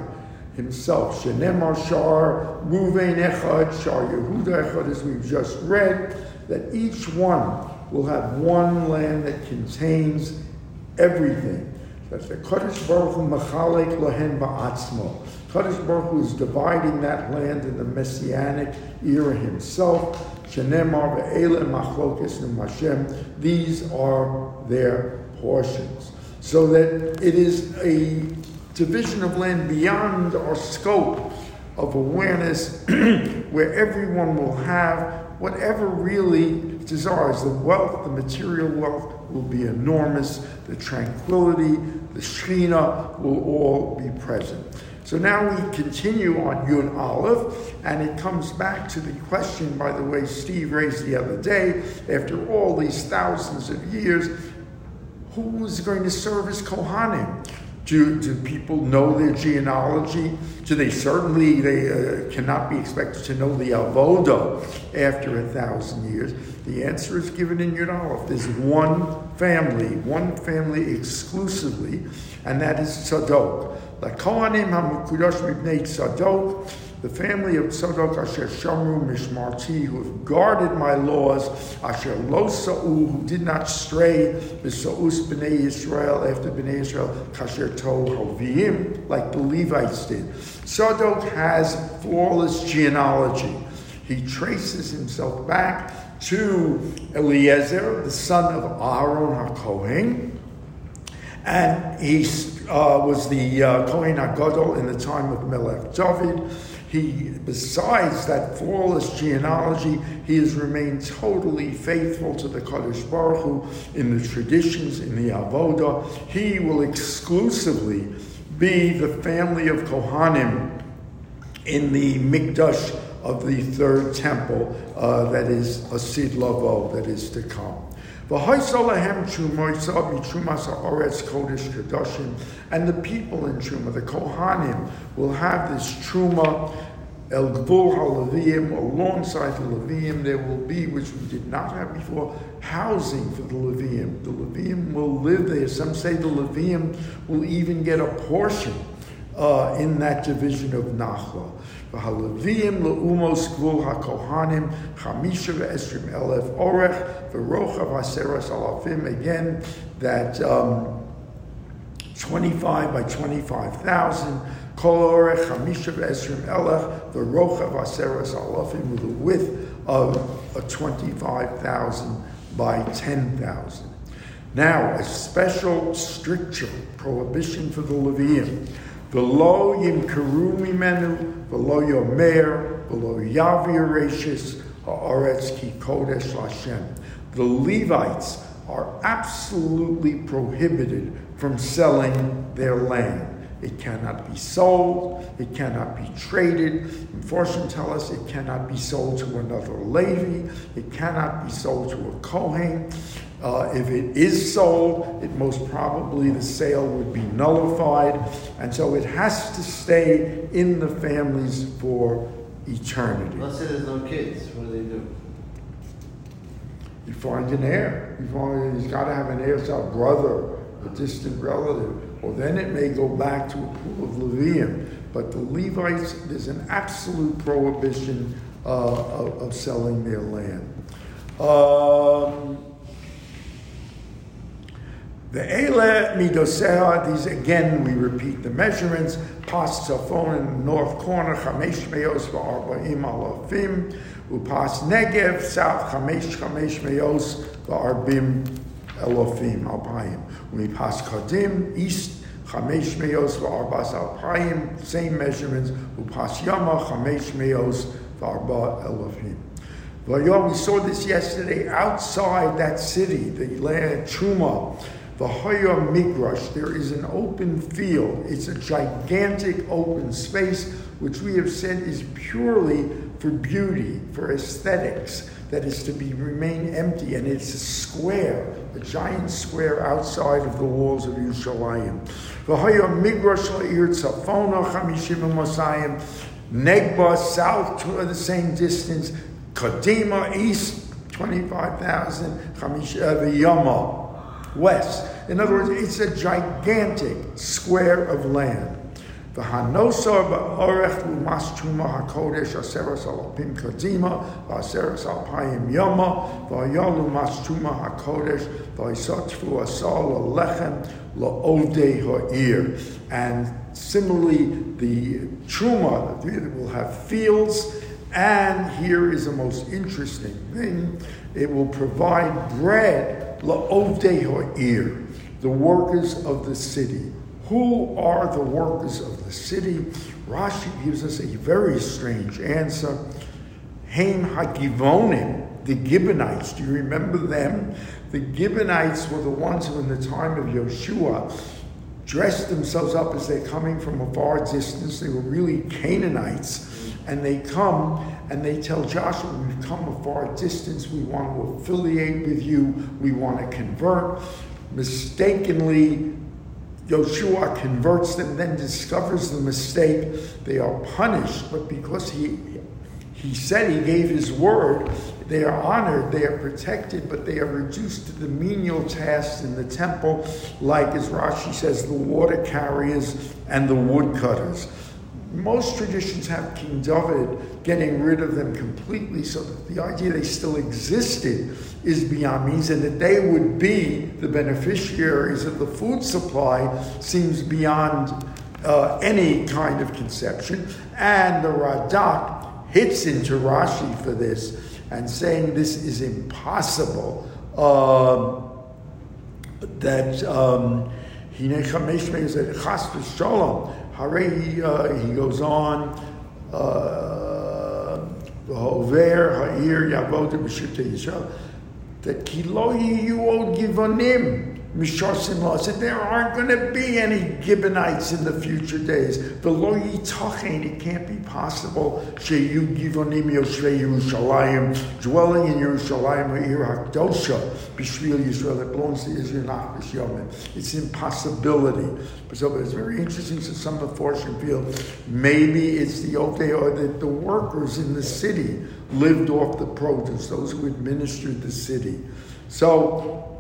himself. 0.56 1.24
Shenemar 1.24 1.76
Shar, 1.88 2.60
Ruvain 2.66 3.16
Echad, 3.16 3.84
Shar 3.84 4.08
Yehuda 4.08 4.74
Echad, 4.74 4.92
as 4.92 5.04
we've 5.04 5.26
just 5.26 5.58
read, 5.62 6.16
that 6.48 6.74
each 6.74 7.08
one 7.10 7.70
will 7.92 8.06
have 8.06 8.38
one 8.38 8.90
land 8.90 9.26
that 9.26 9.48
contains 9.48 10.40
everything. 10.98 11.74
that 12.10 12.28
the 12.28 12.36
Kodesh 12.38 12.88
Baruch 12.88 13.16
Hu 13.16 13.28
Machalek 13.28 14.00
Lohen 14.00 14.40
Ba'atzmo. 14.40 15.26
Kodesh 15.50 15.86
Baruch 15.86 16.12
Hu 16.12 16.22
is 16.22 16.34
dividing 16.34 17.02
that 17.02 17.32
land 17.32 17.64
in 17.64 17.78
the 17.78 17.84
Messianic 17.84 18.74
era 19.06 19.36
himself. 19.36 20.36
Shenemar 20.48 21.18
ve'ele 21.18 21.66
machlokes 21.66 22.58
Hashem. 22.58 23.36
These 23.40 23.92
are 23.92 24.54
their 24.70 25.26
portions. 25.42 26.12
So 26.40 26.68
that 26.68 27.22
it 27.22 27.36
is 27.36 27.76
a 27.78 28.26
division 28.74 29.24
of 29.24 29.38
land 29.38 29.68
beyond 29.68 30.36
our 30.36 30.56
scope 30.56 31.34
of 31.78 31.96
awareness 31.96 32.84
where 33.52 33.74
everyone 33.74 34.38
will 34.38 34.56
have 34.56 35.27
whatever 35.40 35.88
really 35.88 36.78
desires. 36.86 37.44
The 37.44 37.50
wealth, 37.50 38.04
the 38.04 38.10
material 38.10 38.70
wealth 38.70 39.14
will 39.30 39.44
be 39.44 39.64
enormous, 39.64 40.46
the 40.68 40.76
tranquility, 40.76 41.76
the 42.14 42.22
Shekhinah 42.22 43.20
will 43.20 43.44
all 43.44 44.00
be 44.00 44.10
present. 44.22 44.66
So 45.04 45.18
now 45.18 45.50
we 45.50 45.74
continue 45.74 46.42
on 46.42 46.68
Yun 46.68 46.96
Aleph, 46.98 47.74
and 47.86 48.02
it 48.02 48.18
comes 48.18 48.52
back 48.52 48.90
to 48.90 49.00
the 49.00 49.18
question, 49.28 49.78
by 49.78 49.94
the 49.94 50.04
way, 50.04 50.26
Steve 50.26 50.74
raised 50.74 51.06
the 51.06 51.16
other 51.16 51.42
day, 51.42 51.82
after 52.10 52.46
all 52.52 52.76
these 52.76 53.06
thousands 53.06 53.70
of 53.70 53.94
years, 53.94 54.28
who 55.32 55.66
is 55.66 55.80
going 55.80 56.04
to 56.04 56.12
serve 56.12 56.50
as 56.50 56.62
Kohanim? 56.62 57.47
Do, 57.88 58.20
do 58.20 58.36
people 58.42 58.82
know 58.82 59.18
their 59.18 59.34
genealogy? 59.34 60.38
Do 60.66 60.76
they 60.76 60.90
certainly 60.90 61.62
they 61.62 61.90
uh, 61.90 62.30
cannot 62.30 62.70
be 62.70 62.78
expected 62.78 63.24
to 63.24 63.36
know 63.36 63.56
the 63.56 63.70
avoda 63.70 64.62
after 64.94 65.40
a 65.40 65.48
thousand 65.54 66.14
years? 66.14 66.34
The 66.66 66.84
answer 66.84 67.18
is 67.18 67.30
given 67.30 67.62
in 67.62 67.72
Yud 67.72 67.88
Aleph. 67.88 68.28
There's 68.28 68.46
one 68.50 69.30
family, 69.38 69.96
one 70.02 70.36
family 70.36 70.98
exclusively, 70.98 72.04
and 72.44 72.60
that 72.60 72.78
is 72.82 72.90
Tzadok. 72.90 73.80
The 74.02 74.10
Kohanim 74.10 74.70
HaMekudosh 74.70 75.40
Mibnei 75.42 75.80
Tzadok 75.80 76.70
the 77.08 77.16
family 77.16 77.56
of 77.56 77.66
Tzadok 77.66 78.18
Asher 78.18 78.48
Shamru 78.48 79.08
Mishmarti, 79.08 79.86
who 79.86 80.04
have 80.04 80.26
guarded 80.26 80.78
my 80.78 80.96
laws, 80.96 81.48
Asher 81.82 82.16
Lo 82.16 82.50
Sa'u, 82.50 83.08
who 83.08 83.24
did 83.26 83.42
not 83.42 83.70
stray, 83.70 84.34
B'Sa'us 84.62 85.22
B'nai 85.28 85.52
Israel, 85.52 86.28
after 86.28 86.52
B'nai 86.52 86.82
Israel, 86.82 87.08
Kasher 87.32 87.76
To 87.78 87.84
Hoviim, 87.84 89.08
like 89.08 89.32
the 89.32 89.38
Levites 89.38 90.08
did. 90.08 90.26
Tzadok 90.34 91.32
has 91.32 91.76
flawless 92.02 92.70
genealogy. 92.70 93.56
He 94.06 94.26
traces 94.26 94.92
himself 94.92 95.48
back 95.48 96.20
to 96.22 96.94
Eliezer, 97.16 98.04
the 98.04 98.12
son 98.12 98.54
of 98.54 98.64
Aaron 98.82 99.48
HaKohen, 99.48 100.38
and 101.46 102.02
he 102.02 102.26
uh, 102.68 103.00
was 103.06 103.30
the 103.30 103.64
uh, 103.64 103.88
Kohen 103.88 104.18
HaGadol 104.18 104.78
in 104.78 104.86
the 104.86 105.00
time 105.00 105.32
of 105.32 105.48
Melech 105.48 105.94
David. 105.94 106.52
He, 106.90 107.34
besides 107.46 108.26
that 108.28 108.58
flawless 108.58 109.20
genealogy, 109.20 110.00
he 110.26 110.38
has 110.38 110.56
remained 110.56 111.06
totally 111.06 111.74
faithful 111.74 112.34
to 112.36 112.48
the 112.48 112.62
Kadosh 112.62 113.10
Baruch 113.12 113.44
Hu 113.44 114.00
in 114.00 114.18
the 114.18 114.26
traditions, 114.26 115.02
in 115.02 115.16
the 115.16 115.34
Avodah. 115.34 116.08
He 116.28 116.60
will 116.60 116.82
exclusively 116.82 118.08
be 118.58 118.98
the 118.98 119.22
family 119.22 119.68
of 119.68 119.80
Kohanim 119.82 120.82
in 121.66 121.92
the 121.92 122.20
Mikdash 122.20 122.96
of 123.22 123.46
the 123.46 123.62
third 123.62 124.16
temple 124.16 124.74
uh, 124.96 125.30
that 125.32 125.48
is 125.48 125.84
Asid 125.92 126.36
Lavo, 126.36 126.94
that 126.96 127.08
is 127.08 127.30
to 127.32 127.44
come. 127.44 127.84
And 132.72 132.88
the 132.88 132.94
people 133.02 133.46
in 133.46 133.56
Truma, 133.58 133.94
the 133.94 134.02
Kohanim, 134.02 134.92
will 135.16 135.32
have 135.32 135.74
this 135.74 135.94
Truma 136.06 136.74
El 137.30 137.50
Gvul 137.50 137.94
HaLeviim, 137.94 138.78
alongside 138.78 139.52
the 139.58 139.76
Levium, 139.76 140.24
there 140.24 140.38
will 140.38 140.66
be, 140.66 140.88
which 140.88 141.12
we 141.12 141.28
did 141.28 141.46
not 141.48 141.74
have 141.74 141.94
before, 141.94 142.34
housing 142.62 143.30
for 143.32 143.42
the 143.42 143.54
Levium. 143.54 144.24
The 144.24 144.32
Levium 144.32 144.94
will 144.94 145.22
live 145.22 145.50
there. 145.50 145.68
Some 145.68 145.94
say 145.94 146.14
the 146.14 146.28
Levium 146.28 146.98
will 147.28 147.44
even 147.44 147.84
get 147.84 148.00
a 148.00 148.08
portion 148.30 148.74
uh, 149.36 149.76
in 149.78 150.00
that 150.00 150.24
division 150.24 150.74
of 150.74 150.86
Nachla. 150.86 151.52
והלוויים 151.93 152.83
לאומוס 152.83 153.49
גבול 153.55 153.85
הכהנים 153.89 154.69
חמישה 154.97 155.53
ועשרים 155.59 156.03
אלף 156.09 156.45
אורך 156.57 156.97
ורוחב 157.33 157.97
עשרת 157.97 158.45
אלפים 158.51 159.01
again 159.07 159.65
that 160.03 160.41
um, 160.41 161.03
25 162.15 162.93
by 162.93 163.03
25,000 163.03 164.39
כל 164.75 164.89
אורך 164.89 165.41
חמישה 165.49 165.93
ועשרים 165.97 166.39
אלף 166.49 166.83
ורוחב 167.15 167.77
עשרת 167.77 168.27
אלפים 168.27 168.97
with 168.97 169.03
a 169.03 169.29
width 169.29 169.89
of 169.89 170.17
a 170.57 170.61
25,000 170.61 172.05
by 172.57 172.83
10,000 172.93 173.93
now 174.55 174.95
a 174.99 175.03
special 175.03 175.95
stricture 175.95 176.69
prohibition 176.99 177.71
for 177.71 177.81
the 177.81 177.95
Levium 177.95 178.69
V'lo 179.12 179.78
yimkaru 179.80 180.60
mimenu, 180.60 181.48
v'lo 181.50 181.82
yomer, 181.88 182.88
v'lo 182.90 183.34
yavir 183.34 183.88
rashis, 183.88 184.62
ha'aretz 184.84 185.58
ki 185.58 185.72
kodesh 185.80 186.34
Hashem. 186.34 186.86
The 187.32 187.44
Levites 187.44 188.44
are 188.68 189.00
absolutely 189.04 190.16
prohibited 190.24 191.18
from 191.38 191.58
selling 191.58 192.54
their 192.56 192.76
land. 192.76 193.34
It 193.62 193.80
cannot 193.80 194.30
be 194.30 194.38
sold. 194.38 195.26
It 195.40 195.56
cannot 195.56 195.96
be 195.96 196.12
traded. 196.20 196.84
Unfortunately, 197.14 197.72
tell 197.72 197.92
us 197.92 198.12
it 198.12 198.28
cannot 198.28 198.68
be 198.68 198.78
sold 198.78 199.18
to 199.20 199.40
another 199.40 199.74
Levi. 199.74 200.52
It 200.76 200.92
cannot 200.92 201.46
be 201.46 201.52
sold 201.52 201.90
to 201.92 201.98
a 201.98 202.20
Kohen. 202.20 202.92
Uh, 203.42 203.72
if 203.74 203.90
it 203.90 204.18
is 204.18 204.54
sold, 204.54 205.24
it 205.24 205.32
most 205.36 205.64
probably 205.70 206.32
the 206.32 206.42
sale 206.42 206.88
would 206.88 207.14
be 207.14 207.22
nullified, 207.22 208.20
and 208.60 208.74
so 208.74 208.96
it 208.96 209.06
has 209.06 209.56
to 209.56 209.62
stay 209.62 210.48
in 210.54 210.80
the 210.80 210.88
families 210.88 211.72
for 211.80 212.32
eternity. 212.68 213.38
Let's 213.38 213.60
say 213.60 213.68
there's 213.68 213.86
no 213.86 214.00
kids. 214.02 214.48
What 214.56 214.66
do 214.66 214.72
they 214.72 214.90
do? 214.90 215.16
You 217.06 217.14
find 217.14 217.50
an 217.52 217.64
heir. 217.64 218.18
You 218.20 218.28
find 218.28 218.82
he's 218.82 218.92
got 218.92 219.06
to 219.06 219.14
have 219.14 219.30
an 219.30 219.40
heir, 219.42 219.64
so 219.64 219.82
a 219.84 219.92
brother, 219.92 220.58
a 220.86 220.90
distant 220.96 221.42
relative. 221.42 222.24
Or 222.24 222.34
then 222.34 222.58
it 222.58 222.70
may 222.74 222.90
go 222.90 223.08
back 223.08 223.48
to 223.50 223.58
a 223.58 223.68
pool 223.68 224.04
of 224.04 224.16
Levium. 224.16 224.90
But 225.14 225.32
the 225.32 225.40
Levites, 225.40 226.14
there's 226.26 226.48
an 226.48 226.66
absolute 226.70 227.38
prohibition 227.40 228.40
uh, 228.66 228.70
of, 228.70 229.42
of, 229.42 229.54
selling 229.54 230.04
their 230.04 230.20
land. 230.20 230.74
Um, 231.40 232.77
the 235.38 235.66
Ele 235.68 236.18
Midosea, 236.18 237.06
these 237.12 237.28
again, 237.28 237.84
we 237.84 237.92
repeat 237.92 238.42
the 238.42 238.50
measurements. 238.50 239.20
Pas 239.46 239.88
the 239.88 239.96
north 240.64 240.98
corner, 240.98 241.36
Chamesh 241.36 241.92
Meos 241.92 242.26
v'arba'im 242.26 243.04
alafim. 243.04 243.96
Upas 244.32 244.80
Negev, 244.90 245.44
south, 245.44 245.92
Chamesh 245.92 246.36
Chamesh 246.38 246.82
Meos 246.82 247.46
v'arbim 247.68 248.48
elofim 249.02 249.64
alpayim. 249.66 250.20
Upas 250.56 251.04
Kadim, 251.04 251.78
east, 251.78 252.24
Chamesh 252.46 252.98
Meos 252.98 253.38
v'arbas 253.38 253.94
alpayim, 253.94 254.84
same 254.84 255.20
measurements. 255.20 255.70
Upas 256.00 256.44
Yama, 256.48 256.84
Chamesh 256.86 257.36
Meos 257.36 257.86
v'arba 258.20 258.84
elofim. 258.86 259.36
We 260.08 260.54
saw 260.56 260.80
this 260.80 261.06
yesterday 261.06 261.68
outside 261.68 262.58
that 262.58 262.80
city, 262.80 263.30
the 263.30 263.48
land 263.62 264.08
Truma 264.08 264.82
the 265.18 265.28
Hoya 265.28 265.76
Migrash, 265.92 266.54
there 266.54 266.76
is 266.76 266.92
an 266.92 267.04
open 267.06 267.60
field. 267.60 268.26
It's 268.28 268.48
a 268.50 268.56
gigantic 268.56 269.68
open 269.70 270.14
space, 270.14 270.72
which 271.00 271.22
we 271.22 271.36
have 271.38 271.50
said 271.52 271.82
is 271.82 272.04
purely 272.14 272.90
for 273.18 273.32
beauty, 273.32 274.00
for 274.14 274.32
aesthetics, 274.32 275.30
that 275.50 275.66
is 275.66 275.84
to 275.84 275.92
be 275.92 276.14
remain 276.14 276.76
empty, 276.76 277.16
and 277.16 277.26
it's 277.26 277.54
a 277.54 277.58
square, 277.58 278.54
a 278.76 278.80
giant 278.80 279.32
square 279.32 279.84
outside 279.88 280.42
of 280.42 280.60
the 280.60 280.66
walls 280.66 281.08
of 281.08 281.16
Yerushalayim. 281.16 282.08
Hoya 282.46 282.84
Migrash 282.84 283.48
La'ir 283.48 283.88
Tzafona 283.88 284.72
Chamishim 284.72 285.22
Mosayim, 285.34 286.00
Negba 286.52 287.18
south 287.18 287.82
to 287.82 288.06
the 288.06 288.14
same 288.14 288.54
distance, 288.54 289.12
Kadima 289.54 290.36
east 290.36 290.94
25,000, 291.14 292.54
Chamish 292.54 293.02
uh, 293.02 293.26
Yama 293.26 294.07
west. 294.58 295.06
In 295.30 295.40
other 295.40 295.54
words, 295.54 295.70
it's 295.70 296.00
a 296.00 296.16
gigantic 296.16 297.18
square 297.36 298.06
of 298.06 298.26
land. 298.26 298.74
The 299.34 299.44
Hanosar 299.44 300.30
ba'orech 300.32 301.04
lumas 301.04 301.56
truma 301.56 302.08
hakodesh 302.08 302.56
aseres 302.56 303.06
alapim 303.06 303.56
kadima 303.56 304.48
v'aseres 304.48 305.06
alpayim 305.06 305.72
yama 305.72 306.48
v'ayal 306.50 306.96
lumas 306.98 307.46
truma 307.46 307.80
hakodesh 307.80 308.48
v'aisatfu 308.76 309.62
asal 309.62 310.34
alechem 310.34 310.92
la'odei 311.16 312.02
ha'ir. 312.02 312.80
And 313.12 313.54
similarly, 313.78 314.48
the 314.78 315.28
truma 315.46 316.56
will 316.56 316.70
have 316.70 316.98
fields, 317.04 317.80
and 318.14 318.72
here 318.84 319.14
is 319.14 319.26
the 319.26 319.34
most 319.34 319.68
interesting 319.70 320.34
thing: 320.52 321.00
it 321.36 321.52
will 321.52 321.68
provide 321.68 322.50
bread 322.58 323.27
la'ovdei 323.42 324.24
ha'ir, 324.24 325.04
the 325.42 325.50
workers 325.50 326.26
of 326.26 326.46
the 326.46 326.56
city. 326.56 327.12
Who 327.50 327.98
are 327.98 328.34
the 328.34 328.42
workers 328.42 329.00
of 329.00 329.24
the 329.24 329.32
city? 329.32 329.86
Rashi 330.28 330.84
gives 330.84 331.04
us 331.04 331.20
a 331.20 331.26
very 331.26 331.80
strange 331.80 332.40
answer. 332.42 332.98
Haim 333.90 334.26
Hagivonim, 334.26 335.64
the 335.64 335.76
Gibeonites. 335.88 336.54
Do 336.54 336.64
you 336.64 336.74
remember 336.74 337.18
them? 337.18 337.74
The 338.12 338.20
Gibeonites 338.34 339.10
were 339.10 339.22
the 339.22 339.30
ones 339.30 339.68
who, 339.68 339.80
in 339.80 339.88
the 339.88 340.08
time 340.08 340.38
of 340.38 340.54
Yeshua, 340.54 341.32
dressed 342.06 342.50
themselves 342.50 342.96
up 342.96 343.14
as 343.16 343.28
they're 343.28 343.46
coming 343.48 343.80
from 343.80 344.02
a 344.02 344.14
far 344.14 344.40
distance. 344.40 345.00
They 345.00 345.10
were 345.10 345.22
really 345.22 345.62
Canaanites. 345.70 346.94
And 347.06 347.24
they 347.24 347.40
come 347.40 348.17
and 348.30 348.44
they 348.44 348.62
tell 348.62 348.84
Joshua, 348.86 349.32
We've 349.34 349.66
come 349.66 349.88
a 349.88 350.04
far 350.04 350.34
distance. 350.36 350.88
We 350.88 351.02
want 351.02 351.36
to 351.36 351.62
affiliate 351.62 352.28
with 352.28 352.44
you. 352.44 352.90
We 353.02 353.12
want 353.12 353.40
to 353.40 353.56
convert. 353.56 354.22
Mistakenly, 354.72 356.14
Joshua 356.88 357.56
converts 357.60 358.16
them, 358.16 358.38
then 358.38 358.56
discovers 358.56 359.32
the 359.32 359.42
mistake. 359.42 360.44
They 360.46 360.58
are 360.58 360.80
punished, 360.96 361.52
but 361.52 361.68
because 361.68 362.10
he 362.12 362.38
he 363.18 363.34
said 363.34 363.72
he 363.72 363.80
gave 363.80 364.10
his 364.10 364.32
word, 364.32 364.92
they 365.28 365.44
are 365.44 365.62
honored, 365.64 366.12
they 366.12 366.24
are 366.26 366.38
protected, 366.38 367.10
but 367.10 367.26
they 367.26 367.40
are 367.40 367.48
reduced 367.48 368.06
to 368.06 368.12
the 368.12 368.28
menial 368.28 368.84
tasks 368.84 369.42
in 369.44 369.56
the 369.56 369.64
temple, 369.64 370.26
like 370.62 370.90
as 370.90 371.10
Rashi 371.10 371.52
says, 371.52 371.88
the 371.88 371.94
water 371.94 372.44
carriers 372.46 373.34
and 373.50 373.68
the 373.68 373.74
woodcutters. 373.74 374.68
Most 375.32 375.78
traditions 375.78 376.28
have 376.28 376.56
King 376.56 376.82
David 376.82 377.64
getting 377.64 378.02
rid 378.02 378.22
of 378.22 378.36
them 378.36 378.56
completely, 378.56 379.24
so 379.24 379.44
that 379.44 379.74
the 379.74 379.82
idea 379.82 380.12
they 380.12 380.24
still 380.24 380.56
existed 380.56 381.58
is 381.84 382.04
beyond 382.06 382.52
means, 382.52 382.70
and 382.70 382.82
that 382.82 382.98
they 383.00 383.28
would 383.28 383.60
be 383.60 384.06
the 384.20 384.28
beneficiaries 384.28 385.46
of 385.46 385.60
the 385.60 385.68
food 385.68 386.04
supply 386.04 386.82
seems 387.00 387.44
beyond 387.44 388.26
uh, 388.64 388.98
any 389.00 389.46
kind 389.46 389.82
of 389.82 389.94
conception. 389.94 390.68
And 390.96 391.44
the 391.44 391.50
Radak 391.50 392.70
hits 392.70 393.06
into 393.06 393.34
Rashi 393.34 394.04
for 394.04 394.12
this 394.12 394.80
and 394.92 395.10
saying 395.10 395.54
this 395.54 395.84
is 395.84 396.02
impossible. 396.02 397.30
Uh, 397.56 398.48
that 399.80 400.24
um, 400.24 400.92
he 403.98 404.04
Hare, 404.04 404.66
uh, 404.66 404.94
he 405.00 405.14
goes 405.14 405.42
on, 405.42 405.90
uh, 406.54 408.06
Hover, 408.48 409.36
Ha'ir, 409.36 409.90
Yavod, 409.90 410.32
B'shirte 410.32 410.86
Yisrael, 410.92 411.32
that 412.04 412.26
Kilo 412.26 412.74
Yiyu 412.74 413.56
Givonim, 413.58 414.57
Law 414.78 415.58
said 415.58 415.80
there 415.80 416.00
aren't 416.00 416.36
going 416.36 416.50
to 416.50 416.72
be 416.72 417.00
any 417.00 417.42
Gibeonites 417.42 418.12
in 418.12 418.24
the 418.24 418.40
future 418.40 418.78
days. 418.78 419.40
The 419.42 419.50
lo 419.50 419.74
yitachen, 419.74 420.66
it 420.66 420.80
can't 420.80 421.08
be 421.08 421.16
possible. 421.28 422.08
Sheyu 422.18 422.76
givonim 422.78 423.24
yoshvei 423.24 423.80
Yerushalayim, 423.80 425.02
dwelling 425.02 425.48
in 425.52 425.56
Yerushalayim, 425.56 426.30
ha'ir 426.30 426.60
hakdosha, 426.60 427.40
b'shvil 427.76 428.24
Yisrael, 428.24 428.62
it 428.62 428.72
belongs 428.72 429.06
to 429.06 429.12
Israel, 429.12 429.46
not 429.46 429.82
Yomim. 429.82 430.32
It's 430.56 430.76
impossibility. 430.76 432.04
So 432.34 432.56
it's 432.58 432.74
very 432.74 433.00
interesting. 433.00 433.42
So 433.42 433.54
some 433.54 433.80
of 433.80 433.98
the 433.98 434.38
feel 434.40 434.64
maybe 435.08 435.78
it's 435.78 436.02
the 436.02 436.14
Odeh 436.14 436.62
or 436.62 436.76
the, 436.76 436.88
the 437.00 437.08
workers 437.08 437.80
in 437.80 437.96
the 437.96 438.04
city 438.04 438.64
lived 438.92 439.32
off 439.32 439.58
the 439.58 439.66
produce, 439.66 440.28
those 440.28 440.52
who 440.52 440.68
administered 440.68 441.42
the 441.42 441.52
city. 441.52 442.00
So 442.48 443.37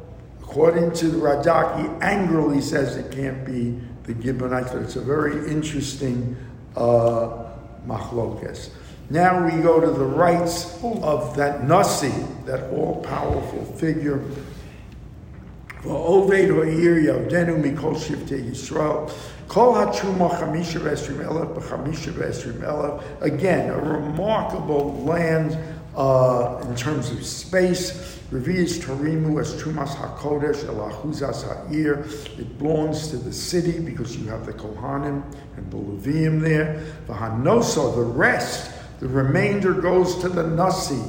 According 0.49 0.93
to 0.93 1.09
the 1.09 1.17
Radak, 1.17 1.81
he 1.81 2.05
angrily 2.05 2.61
says 2.61 2.95
it 2.95 3.11
can't 3.11 3.45
be 3.45 3.77
the 4.03 4.19
Gibeonites, 4.19 4.71
but 4.71 4.81
it's 4.81 4.95
a 4.95 5.01
very 5.01 5.51
interesting 5.51 6.37
uh, 6.77 7.47
machlokes. 7.85 8.69
Now 9.09 9.45
we 9.45 9.61
go 9.61 9.81
to 9.81 9.91
the 9.91 10.05
rights 10.05 10.81
of 10.83 11.35
that 11.35 11.65
Nasi, 11.65 12.13
that 12.45 12.71
all 12.71 13.01
powerful 13.03 13.65
figure. 13.77 14.23
Oved 15.83 16.47
ha'ir 16.47 16.95
yavdenu 16.95 17.61
mikol 17.61 17.95
shivtei 17.95 18.49
Yisrael. 18.49 19.11
Again, 23.21 23.69
a 23.69 23.77
remarkable 23.77 25.03
land 25.03 25.57
uh, 25.97 26.63
in 26.67 26.75
terms 26.75 27.09
of 27.09 27.25
space. 27.25 28.19
Revi'is 28.31 28.79
Tarimu 28.79 29.41
as 29.41 29.61
Trumas 29.61 29.95
HaKodesh 29.95 30.65
Elahuzas 30.65 31.43
Ha'ir. 31.43 32.05
It 32.39 32.57
belongs 32.59 33.07
to 33.07 33.17
the 33.17 33.33
city 33.33 33.79
because 33.79 34.15
you 34.15 34.27
have 34.27 34.45
the 34.45 34.53
Kohanim 34.53 35.23
and 35.55 35.71
the 35.71 35.77
Levium 35.77 36.39
there. 36.41 36.85
The 37.07 37.13
Hanosa, 37.13 37.95
the 37.95 38.01
rest, 38.01 38.71
the 38.99 39.07
remainder 39.07 39.73
goes 39.73 40.15
to 40.19 40.29
the 40.29 40.43
Nasi. 40.43 41.01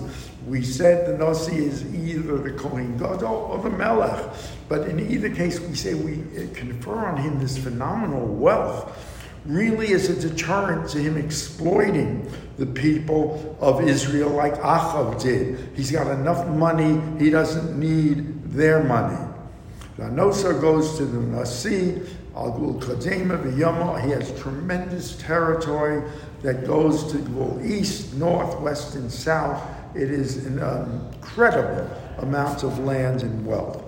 We 0.46 0.62
said 0.62 1.07
the 1.07 1.22
Nasi 1.22 1.57
is 1.57 1.85
either 1.94 2.38
the 2.38 2.53
Kohen 2.53 2.96
Gadol 2.96 3.27
or 3.27 3.59
the 3.59 3.70
Melech. 3.70 4.33
But 4.68 4.88
in 4.88 5.01
either 5.11 5.29
case, 5.29 5.61
we 5.61 5.74
say 5.74 5.94
we 5.94 6.22
confer 6.55 6.94
on 6.94 7.18
him 7.18 7.38
this 7.38 7.59
phenomenal 7.59 8.27
wealth 8.27 8.96
really 9.44 9.92
as 9.92 10.09
a 10.11 10.29
deterrent 10.29 10.88
to 10.90 10.98
him 10.98 11.16
exploiting 11.16 12.31
the 12.59 12.66
people 12.66 13.57
of 13.61 13.81
Israel 13.87 14.31
like 14.31 14.55
Achav 14.55 15.23
did. 15.23 15.71
He's 15.75 15.90
got 15.90 16.09
enough 16.09 16.47
money, 16.49 17.01
he 17.18 17.31
doesn't 17.31 17.79
need 17.79 18.51
their 18.51 18.83
money. 18.83 19.16
Lanosa 19.97 20.61
goes 20.61 20.97
to 20.99 21.05
the 21.05 21.21
Nasi, 21.21 22.01
Al-Gul 22.35 22.81
Kadema, 22.81 23.42
V'yama. 23.42 24.01
He 24.05 24.11
has 24.11 24.38
tremendous 24.40 25.16
territory 25.16 26.09
that 26.42 26.66
goes 26.66 27.11
to 27.12 27.18
go 27.18 27.61
east, 27.64 28.14
north, 28.14 28.61
west, 28.61 28.94
and 28.94 29.11
south. 29.11 29.61
It 29.94 30.11
is 30.11 30.47
an 30.47 30.59
incredible 30.59 31.90
amount 32.18 32.62
of 32.62 32.79
land 32.81 33.23
and 33.23 33.44
wealth. 33.47 33.88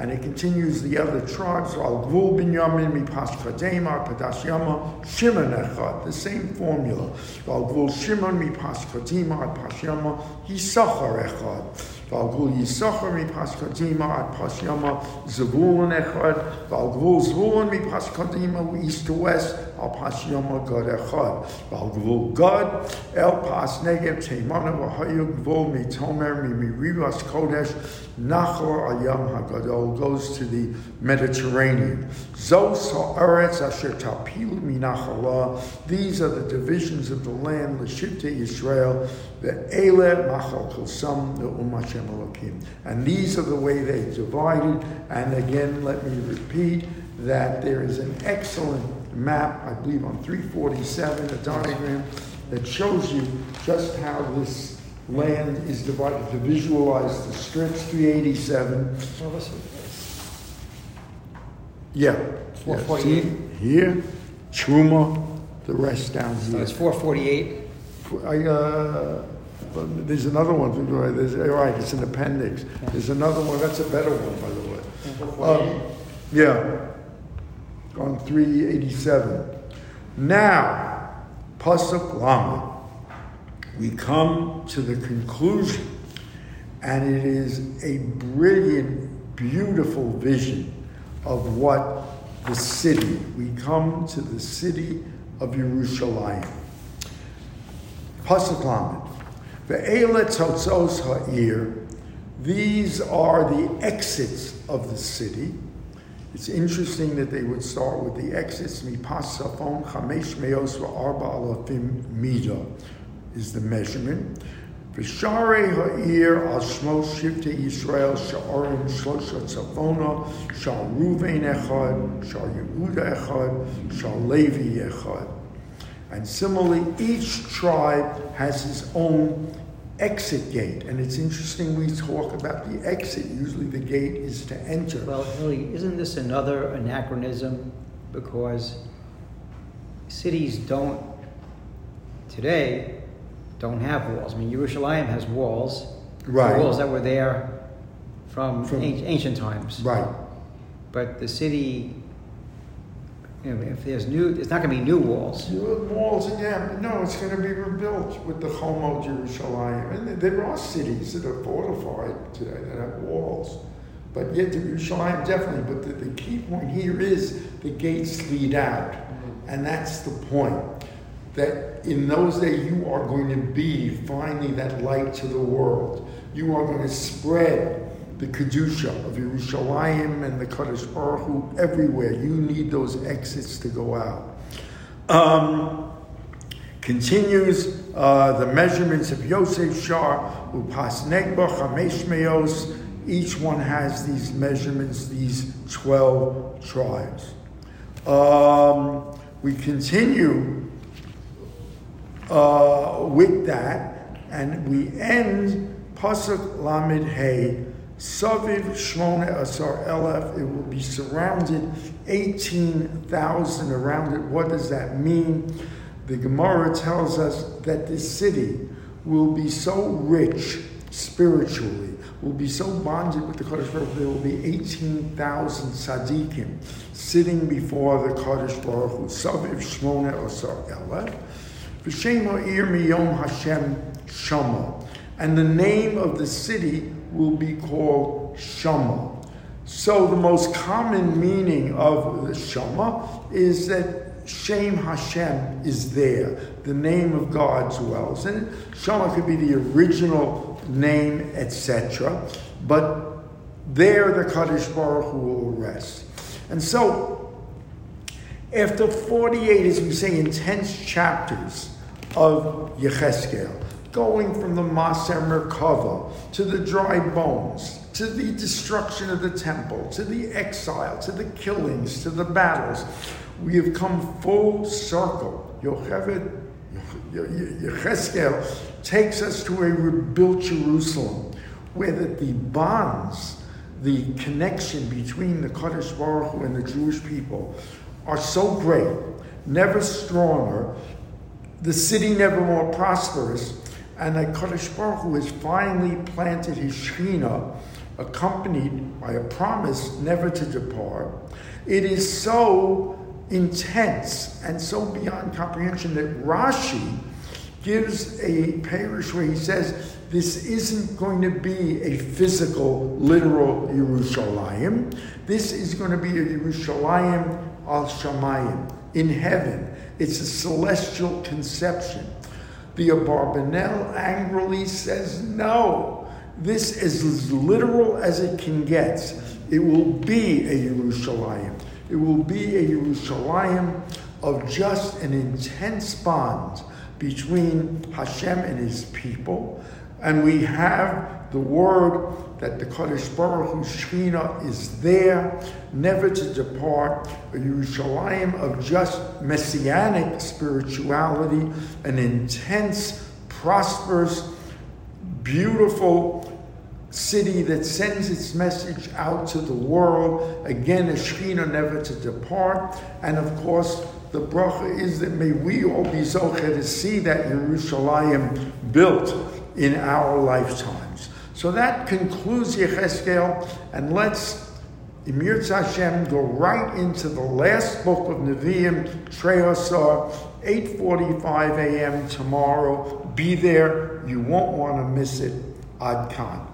and 0.00 0.10
it 0.10 0.22
continues 0.22 0.80
the 0.80 0.96
other 0.96 1.20
tribes, 1.26 1.74
Al 1.74 2.06
Gvul 2.06 2.38
Binyamin, 2.38 2.90
Mipash 2.90 3.36
Chadema, 3.36 4.02
Padash 4.08 4.46
Yama, 4.46 5.04
Shimon 5.06 5.52
Echad, 5.52 6.06
the 6.06 6.12
same 6.12 6.48
formula. 6.54 7.12
Al 7.46 7.68
Gvul 7.68 7.92
Shimon, 7.92 8.40
Mipash 8.40 8.86
Chadema, 8.86 9.54
Pash 9.54 9.82
Yama, 9.82 10.16
Yisachar 10.48 11.28
Echad. 11.28 12.12
Al 12.12 12.32
Gvul 12.32 12.56
Yisachar, 12.56 13.12
Mipash 13.12 13.56
Chadema, 13.56 14.34
Pash 14.34 14.62
Yama, 14.62 15.06
Zebulun 15.28 15.90
Echad. 15.90 16.70
Al 16.72 16.94
Gvul 16.94 17.22
Zebulun, 17.22 17.68
Mipash 17.68 18.08
Chadema, 18.14 18.82
east 18.82 19.04
to 19.04 19.12
west, 19.12 19.54
al 19.80 19.90
pas 19.90 20.26
yom 20.26 20.48
god 20.66 20.86
echad. 20.86 21.70
Bal 21.70 21.90
gvul 21.90 22.34
god, 22.34 22.94
el 23.16 23.32
pas 23.42 23.78
negev 23.82 24.18
teimana 24.18 24.72
v'hayu 24.76 25.32
gvul 25.42 25.72
mitomer 25.72 26.44
mimirivas 26.44 27.22
kodesh 27.24 27.72
nachor 28.20 29.00
ayam 29.00 29.28
hagadol 29.30 29.98
goes 29.98 30.36
to 30.36 30.44
the 30.44 30.76
Mediterranean. 31.00 32.08
Zos 32.34 32.92
ha'aretz 32.92 33.62
asher 33.62 33.90
tapilu 33.92 34.60
minachala. 34.60 35.60
These 35.86 36.20
are 36.20 36.28
the 36.28 36.48
divisions 36.48 37.10
of 37.10 37.24
the 37.24 37.30
land, 37.30 37.80
l'shipte 37.80 38.24
Israel, 38.24 39.08
the 39.40 39.66
ele 39.74 40.26
machal 40.28 40.70
kosam 40.72 41.38
u'mashem 41.38 42.06
elokim. 42.08 42.62
And 42.84 43.04
these 43.04 43.38
are 43.38 43.42
the 43.42 43.56
way 43.56 43.82
they 43.82 44.04
divided. 44.14 44.84
And 45.08 45.34
again, 45.34 45.82
let 45.82 46.04
me 46.06 46.18
repeat 46.26 46.86
that 47.20 47.62
there 47.62 47.82
is 47.82 47.98
an 47.98 48.14
excellent 48.24 48.99
map, 49.14 49.62
I 49.64 49.74
believe 49.74 50.04
on 50.04 50.22
347, 50.22 51.30
a 51.30 51.36
diagram 51.38 52.04
that 52.50 52.66
shows 52.66 53.12
you 53.12 53.26
just 53.64 53.96
how 53.98 54.22
this 54.36 54.80
land 55.08 55.56
is 55.68 55.82
divided 55.82 56.28
to 56.30 56.36
visualize 56.38 57.26
the 57.26 57.32
strips, 57.32 57.82
387. 57.86 58.96
Well, 59.20 59.30
listen, 59.30 59.60
Yeah. 61.94 62.16
Four 62.64 62.76
yeah, 62.76 62.82
forty-eight. 62.84 63.22
see? 63.22 63.36
Here, 63.58 64.02
Truma, 64.52 65.40
the 65.66 65.74
rest 65.74 66.12
down 66.12 66.38
so 66.38 66.52
here. 66.52 66.60
it's 66.62 66.72
four 66.72 66.92
forty-eight. 66.92 67.62
I, 68.26 68.36
uh, 68.44 69.24
but 69.72 70.06
there's 70.06 70.26
another 70.26 70.52
one, 70.52 71.16
there's, 71.16 71.34
all 71.36 71.56
right, 71.56 71.74
it's 71.78 71.92
an 71.92 72.02
appendix. 72.02 72.64
There's 72.92 73.08
another 73.08 73.40
one, 73.40 73.58
that's 73.60 73.78
a 73.80 73.88
better 73.88 74.10
one, 74.10 74.40
by 74.40 74.50
the 74.50 74.60
way. 74.68 75.70
Um, 75.72 75.82
Yeah, 76.32 76.89
on 78.00 78.18
three 78.20 78.66
eighty-seven. 78.66 79.44
Now, 80.16 81.14
Pasuk 81.58 82.20
Lamed, 82.20 82.62
we 83.78 83.90
come 83.90 84.64
to 84.68 84.80
the 84.80 85.06
conclusion, 85.06 85.86
and 86.82 87.14
it 87.14 87.24
is 87.24 87.84
a 87.84 87.98
brilliant, 87.98 89.36
beautiful 89.36 90.10
vision 90.18 90.72
of 91.24 91.56
what 91.56 92.04
the 92.46 92.54
city, 92.54 93.16
we 93.36 93.50
come 93.60 94.06
to 94.08 94.20
the 94.22 94.40
city 94.40 95.04
of 95.40 95.50
Yerushalayim. 95.50 96.48
Pasuk 98.24 98.64
Lamed. 98.64 99.02
Ve'ele 99.68 100.24
tzotzos 100.24 101.00
ha'ir. 101.00 101.86
These 102.42 103.00
are 103.02 103.44
the 103.48 103.84
exits 103.84 104.54
of 104.68 104.90
the 104.90 104.96
city. 104.96 105.52
It's 106.32 106.48
interesting 106.48 107.16
that 107.16 107.30
they 107.30 107.42
would 107.42 107.62
start 107.62 108.04
with 108.04 108.14
the 108.14 108.36
exits. 108.36 108.82
Mipasafon 108.82 109.84
chamesh 109.84 110.36
meos 110.38 110.76
v'arba 110.76 111.22
alafim 111.22 112.08
mida 112.10 112.64
is 113.34 113.52
the 113.52 113.60
measurement. 113.60 114.42
V'sharei 114.94 115.74
ha'ir 115.74 116.46
al 116.46 116.60
shmo 116.60 117.02
shivte 117.02 117.52
Yisrael 117.56 118.16
sha'arim 118.16 118.84
shlosha 118.88 119.40
tzavona 119.42 120.54
shal 120.54 120.86
Ruvain 120.96 121.42
echad 121.42 122.30
shal 122.30 122.48
Yehuda 122.48 123.16
echad 123.16 124.00
shal 124.00 124.20
Levi 124.20 124.78
echad. 124.88 125.28
And 126.12 126.26
similarly, 126.26 126.84
each 126.98 127.44
tribe 127.48 128.34
has 128.34 128.66
its 128.66 128.90
own 128.94 129.52
exit 130.00 130.50
gate. 130.52 130.84
And 130.84 130.98
it's 130.98 131.18
interesting 131.18 131.76
we 131.76 131.86
talk 131.88 132.32
about 132.32 132.70
the 132.70 132.86
exit. 132.86 133.26
Usually 133.26 133.66
the 133.66 133.78
gate 133.78 134.16
is 134.16 134.44
to 134.46 134.56
enter. 134.62 135.04
Well, 135.04 135.22
Hilly, 135.22 135.72
isn't 135.74 135.96
this 135.96 136.16
another 136.16 136.68
anachronism? 136.74 137.72
Because 138.12 138.78
cities 140.08 140.58
don't, 140.58 141.04
today, 142.28 143.00
don't 143.58 143.80
have 143.80 144.10
walls. 144.10 144.34
I 144.34 144.38
mean, 144.38 144.50
Yerushalayim 144.50 145.06
has 145.06 145.26
walls. 145.26 145.94
Right. 146.26 146.58
Walls 146.58 146.78
that 146.78 146.88
were 146.88 147.00
there 147.00 147.60
from, 148.28 148.64
From- 148.64 148.82
ancient 148.82 149.36
times. 149.36 149.80
Right. 149.82 150.06
But 150.92 151.20
the 151.20 151.28
city, 151.28 151.94
you 153.44 153.54
know, 153.54 153.62
if 153.62 153.84
there's 153.84 154.06
new, 154.06 154.28
it's 154.28 154.50
not 154.50 154.62
going 154.62 154.70
to 154.70 154.76
be 154.76 154.84
new 154.84 154.98
walls. 154.98 155.50
New 155.50 155.88
walls 155.90 156.30
again, 156.32 156.82
no, 156.82 157.02
it's 157.02 157.16
going 157.16 157.34
to 157.34 157.40
be 157.40 157.52
rebuilt 157.52 158.22
with 158.26 158.40
the 158.40 158.48
Homo 158.48 159.02
Jerusalem. 159.02 159.90
And 159.92 160.20
there 160.20 160.44
are 160.44 160.58
cities 160.58 161.14
that 161.14 161.26
are 161.26 161.42
fortified 161.42 162.34
today 162.34 162.60
that 162.64 162.78
have 162.78 162.98
walls. 162.98 163.64
But 164.12 164.34
yet, 164.34 164.52
Jerusalem 164.52 165.24
definitely. 165.24 165.74
But 165.74 165.82
the, 165.82 165.92
the 166.04 166.14
key 166.14 166.38
point 166.38 166.70
here 166.70 167.00
is 167.00 167.46
the 167.60 167.70
gates 167.70 168.28
lead 168.30 168.54
out. 168.54 168.92
Mm-hmm. 168.92 169.48
And 169.48 169.64
that's 169.64 170.00
the 170.00 170.26
point. 170.26 170.62
That 171.34 171.86
in 171.86 172.08
those 172.08 172.40
days, 172.40 172.70
you 172.70 172.90
are 172.90 173.06
going 173.06 173.30
to 173.30 173.52
be 173.52 173.96
finally 174.04 174.52
that 174.52 174.82
light 174.82 175.14
to 175.14 175.26
the 175.28 175.38
world. 175.38 176.10
You 176.34 176.54
are 176.56 176.66
going 176.66 176.82
to 176.82 176.88
spread 176.88 177.79
the 178.20 178.26
Kedusha 178.26 178.90
of 179.06 179.14
Yerushalayim 179.14 180.24
and 180.24 180.38
the 180.38 180.44
Kaddish 180.44 180.82
Baruch 180.82 181.26
Hu 181.26 181.58
everywhere. 181.58 182.12
You 182.12 182.36
need 182.36 182.70
those 182.70 183.02
exits 183.06 183.58
to 183.60 183.68
go 183.68 183.94
out. 183.94 184.36
Um, 185.08 185.90
continues 186.82 187.82
uh, 187.94 188.38
the 188.38 188.52
measurements 188.52 189.10
of 189.10 189.24
Yosef 189.24 189.82
Shar, 189.82 190.50
Upas 190.52 191.04
Negba, 191.04 191.48
Chamesh 191.48 192.06
Meos. 192.08 192.76
Each 193.06 193.40
one 193.40 193.58
has 193.58 194.06
these 194.06 194.32
measurements, 194.34 195.08
these 195.08 195.54
12 195.70 196.66
tribes. 196.66 197.32
Um, 198.06 199.18
we 199.42 199.54
continue 199.54 200.70
uh, 202.28 203.06
with 203.08 203.46
that, 203.46 204.18
and 204.30 204.68
we 204.68 205.00
end 205.00 205.74
Pasuk 205.94 206.62
Lamed 206.62 207.08
Hey, 207.08 207.64
Saviv 208.00 208.64
Shmone 208.70 209.30
uh, 209.30 209.42
Asar 209.42 209.84
Elef. 209.84 210.38
It 210.38 210.44
will 210.44 210.62
be 210.62 210.80
surrounded 210.80 211.70
18,000 212.06 213.72
around 213.72 214.14
it. 214.14 214.22
What 214.22 214.48
does 214.48 214.70
that 214.70 214.98
mean? 214.98 215.54
The 216.06 216.16
Gemara 216.16 216.74
tells 216.74 217.18
us 217.18 217.44
that 217.60 217.86
this 217.86 218.10
city 218.10 218.66
will 219.04 219.32
be 219.32 219.50
so 219.50 219.88
rich 219.88 220.60
spiritually, 220.90 221.94
will 222.22 222.32
be 222.32 222.48
so 222.48 222.70
bonded 222.78 223.20
with 223.28 223.36
the 223.36 223.44
Kaddish 223.44 223.68
Baruch 223.68 223.94
there 223.94 224.08
will 224.08 224.14
be 224.14 224.46
18,000 224.46 225.70
tzaddikim 225.70 226.56
sitting 226.94 227.46
before 227.46 228.08
the 228.08 228.14
Kaddish 228.14 228.56
Baruch. 228.64 229.10
Saviv 229.10 229.56
Shmone 229.56 230.24
Asar 230.24 230.56
Elef. 230.70 231.14
V'shem 231.84 232.24
ha'ir 232.24 232.66
miyom 232.66 233.14
Hashem 233.18 233.76
Shama. 234.06 234.86
And 235.18 235.36
the 235.36 235.44
name 235.44 235.98
of 235.98 236.16
the 236.16 236.26
city 236.26 236.94
will 237.12 237.36
be 237.36 237.54
called 237.56 238.38
Shama. 238.38 239.16
So 239.64 240.06
the 240.06 240.16
most 240.16 240.54
common 240.54 241.20
meaning 241.20 241.74
of 241.74 242.26
the 242.26 242.34
Shama 242.34 243.20
is 243.32 243.66
that 243.68 244.10
Shem 244.26 244.76
Hashem 244.76 245.62
is 245.64 245.94
there. 245.94 246.34
The 246.64 246.74
name 246.74 247.12
of 247.14 247.30
God 247.30 247.74
dwells. 247.76 248.26
And 248.26 248.52
Shama 248.76 249.14
could 249.14 249.26
be 249.26 249.36
the 249.36 249.54
original 249.54 250.60
name, 250.68 251.30
etc. 251.34 252.28
But 252.66 253.18
there 253.68 254.12
the 254.12 254.30
Kaddish 254.30 254.66
Baruch 254.68 255.12
Hu 255.12 255.18
will 255.18 255.52
rest. 255.52 256.04
And 256.50 256.62
so 256.62 257.32
after 258.52 258.88
48, 258.88 259.66
as 259.66 259.80
we 259.80 259.92
say, 259.92 260.18
intense 260.18 260.84
chapters 260.84 261.70
of 262.16 262.76
Yecheskel, 262.78 263.59
going 263.92 264.32
from 264.34 264.54
the 264.54 264.62
Maaseh 264.62 265.20
Merkava 265.28 266.10
to 266.32 266.44
the 266.44 266.58
dry 266.58 267.00
bones, 267.00 267.80
to 267.94 268.06
the 268.06 268.32
destruction 268.32 269.10
of 269.10 269.20
the 269.20 269.30
temple, 269.30 269.88
to 269.90 270.04
the 270.04 270.32
exile, 270.32 270.98
to 271.00 271.12
the 271.12 271.24
killings, 271.24 272.02
to 272.02 272.10
the 272.10 272.24
battles, 272.24 272.84
we 273.42 273.56
have 273.56 273.74
come 273.74 274.20
full 274.20 274.64
circle. 274.64 275.58
Yocheved, 275.62 276.40
Yecheskel 277.12 278.82
takes 278.82 279.22
us 279.22 279.42
to 279.44 279.54
a 279.62 279.68
rebuilt 279.68 280.40
Jerusalem, 280.40 281.32
where 281.74 281.92
the, 281.92 282.06
the 282.06 282.32
bonds, 282.32 283.42
the 283.82 284.12
connection 284.14 284.88
between 284.88 285.40
the 285.40 285.48
Kaddish 285.48 285.90
Baruch 285.92 286.32
Hu 286.32 286.44
and 286.44 286.54
the 286.54 286.62
Jewish 286.62 287.02
people 287.04 287.54
are 288.06 288.18
so 288.18 288.54
great, 288.60 288.96
never 289.46 289.80
stronger, 289.80 290.74
the 291.62 291.72
city 291.72 292.14
never 292.14 292.40
more 292.40 292.72
prosperous, 292.72 293.52
and 294.00 294.16
that 294.16 294.34
Kaddish 294.34 294.68
Baruch 294.68 295.00
Hu 295.00 295.14
has 295.14 295.30
finally 295.30 295.94
planted 296.12 296.56
his 296.56 296.74
Shekhinah, 296.74 297.54
accompanied 297.98 298.98
by 298.98 299.12
a 299.12 299.24
promise 299.24 299.94
never 299.98 300.30
to 300.30 300.46
depart. 300.46 301.14
It 301.66 301.84
is 301.84 302.20
so 302.20 302.98
intense 303.28 304.42
and 304.42 304.58
so 304.60 304.86
beyond 304.86 305.34
comprehension 305.34 305.94
that 305.94 306.24
Rashi 306.24 306.98
gives 307.62 308.18
a 308.20 308.58
parish 308.60 309.12
where 309.12 309.24
he 309.24 309.36
says 309.36 309.96
this 310.08 310.46
isn't 310.46 310.96
going 310.96 311.20
to 311.20 311.30
be 311.30 311.82
a 311.82 311.98
physical, 311.98 312.96
literal 312.96 313.68
Yerushalayim. 313.68 314.98
This 315.26 315.52
is 315.52 315.74
going 315.74 315.90
to 315.90 315.98
be 315.98 316.08
a 316.08 316.24
Yerushalayim 316.24 317.66
al 317.66 317.86
Shamayim 317.86 318.74
in 318.94 319.10
heaven. 319.10 319.72
It's 319.98 320.20
a 320.20 320.26
celestial 320.26 321.20
conception. 321.20 322.06
The 322.80 322.88
Abarbanel 322.88 323.94
angrily 323.94 324.64
says, 324.64 325.22
no, 325.22 326.08
this 326.38 326.78
is 326.82 327.04
as 327.04 327.30
literal 327.30 327.98
as 327.98 328.20
it 328.20 328.38
can 328.38 328.64
get. 328.64 329.14
It 329.50 329.58
will 329.58 329.92
be 329.92 330.48
a 330.48 330.70
Yerushalayim. 330.70 331.60
It 331.90 331.96
will 331.96 332.24
be 332.24 332.56
a 332.56 332.66
Yerushalayim 332.66 333.82
of 334.22 334.48
just 334.48 335.02
an 335.02 335.12
intense 335.12 335.94
bond 335.94 336.62
between 336.98 337.84
Hashem 337.92 338.38
and 338.38 338.58
his 338.58 338.86
people. 338.86 339.62
And 340.00 340.24
we 340.24 340.42
have 340.44 341.19
the 341.32 341.38
word 341.38 342.16
that 342.38 342.58
the 342.58 342.66
Kaddish 342.66 343.08
Baruch 343.08 343.50
Hu 343.50 343.60
Shekhinah 343.62 344.46
is 344.46 344.80
there, 344.80 345.40
never 345.72 346.10
to 346.10 346.34
depart, 346.34 347.08
a 347.32 347.36
Yerushalayim 347.36 348.34
of 348.40 348.64
just 348.64 349.00
messianic 349.22 350.20
spirituality, 350.20 351.50
an 351.84 351.98
intense, 351.98 353.08
prosperous, 353.28 354.28
beautiful 355.22 356.26
city 356.90 357.42
that 357.42 357.64
sends 357.64 358.10
its 358.10 358.34
message 358.34 358.92
out 358.94 359.28
to 359.28 359.40
the 359.40 359.52
world. 359.52 360.46
Again, 360.46 360.88
a 360.88 360.94
Shekhinah 360.94 361.52
never 361.52 361.80
to 361.80 361.94
depart. 361.96 362.76
And 363.02 363.16
of 363.16 363.34
course, 363.42 363.86
the 364.10 364.20
bracha 364.20 364.80
is 364.80 364.98
that 365.00 365.10
may 365.10 365.30
we 365.30 365.64
all 365.64 365.84
be 365.84 366.00
zoche 366.00 366.40
to 366.40 366.62
see 366.64 366.98
that 367.00 367.26
Yerushalayim 367.26 368.72
built 368.72 369.14
in 369.56 369.76
our 369.76 370.18
lifetimes. 370.18 370.79
So 371.40 371.50
that 371.52 371.88
concludes 371.88 372.54
Yecheskel, 372.54 373.48
and 373.72 373.94
let's, 373.94 374.52
Emir 375.06 375.42
Hashem, 375.42 376.04
go 376.10 376.20
right 376.20 376.78
into 376.78 377.08
the 377.08 377.22
last 377.22 377.82
book 377.82 378.10
of 378.10 378.18
Nevi'im, 378.18 378.84
Treyasar, 379.06 380.12
8.45 380.44 381.56
a.m. 381.56 382.06
tomorrow. 382.10 383.10
Be 383.14 383.36
there. 383.36 384.06
You 384.06 384.20
won't 384.20 384.58
want 384.58 384.76
to 384.76 384.84
miss 384.84 385.20
it. 385.20 385.32
Ad 385.80 386.12
Khan. 386.12 386.49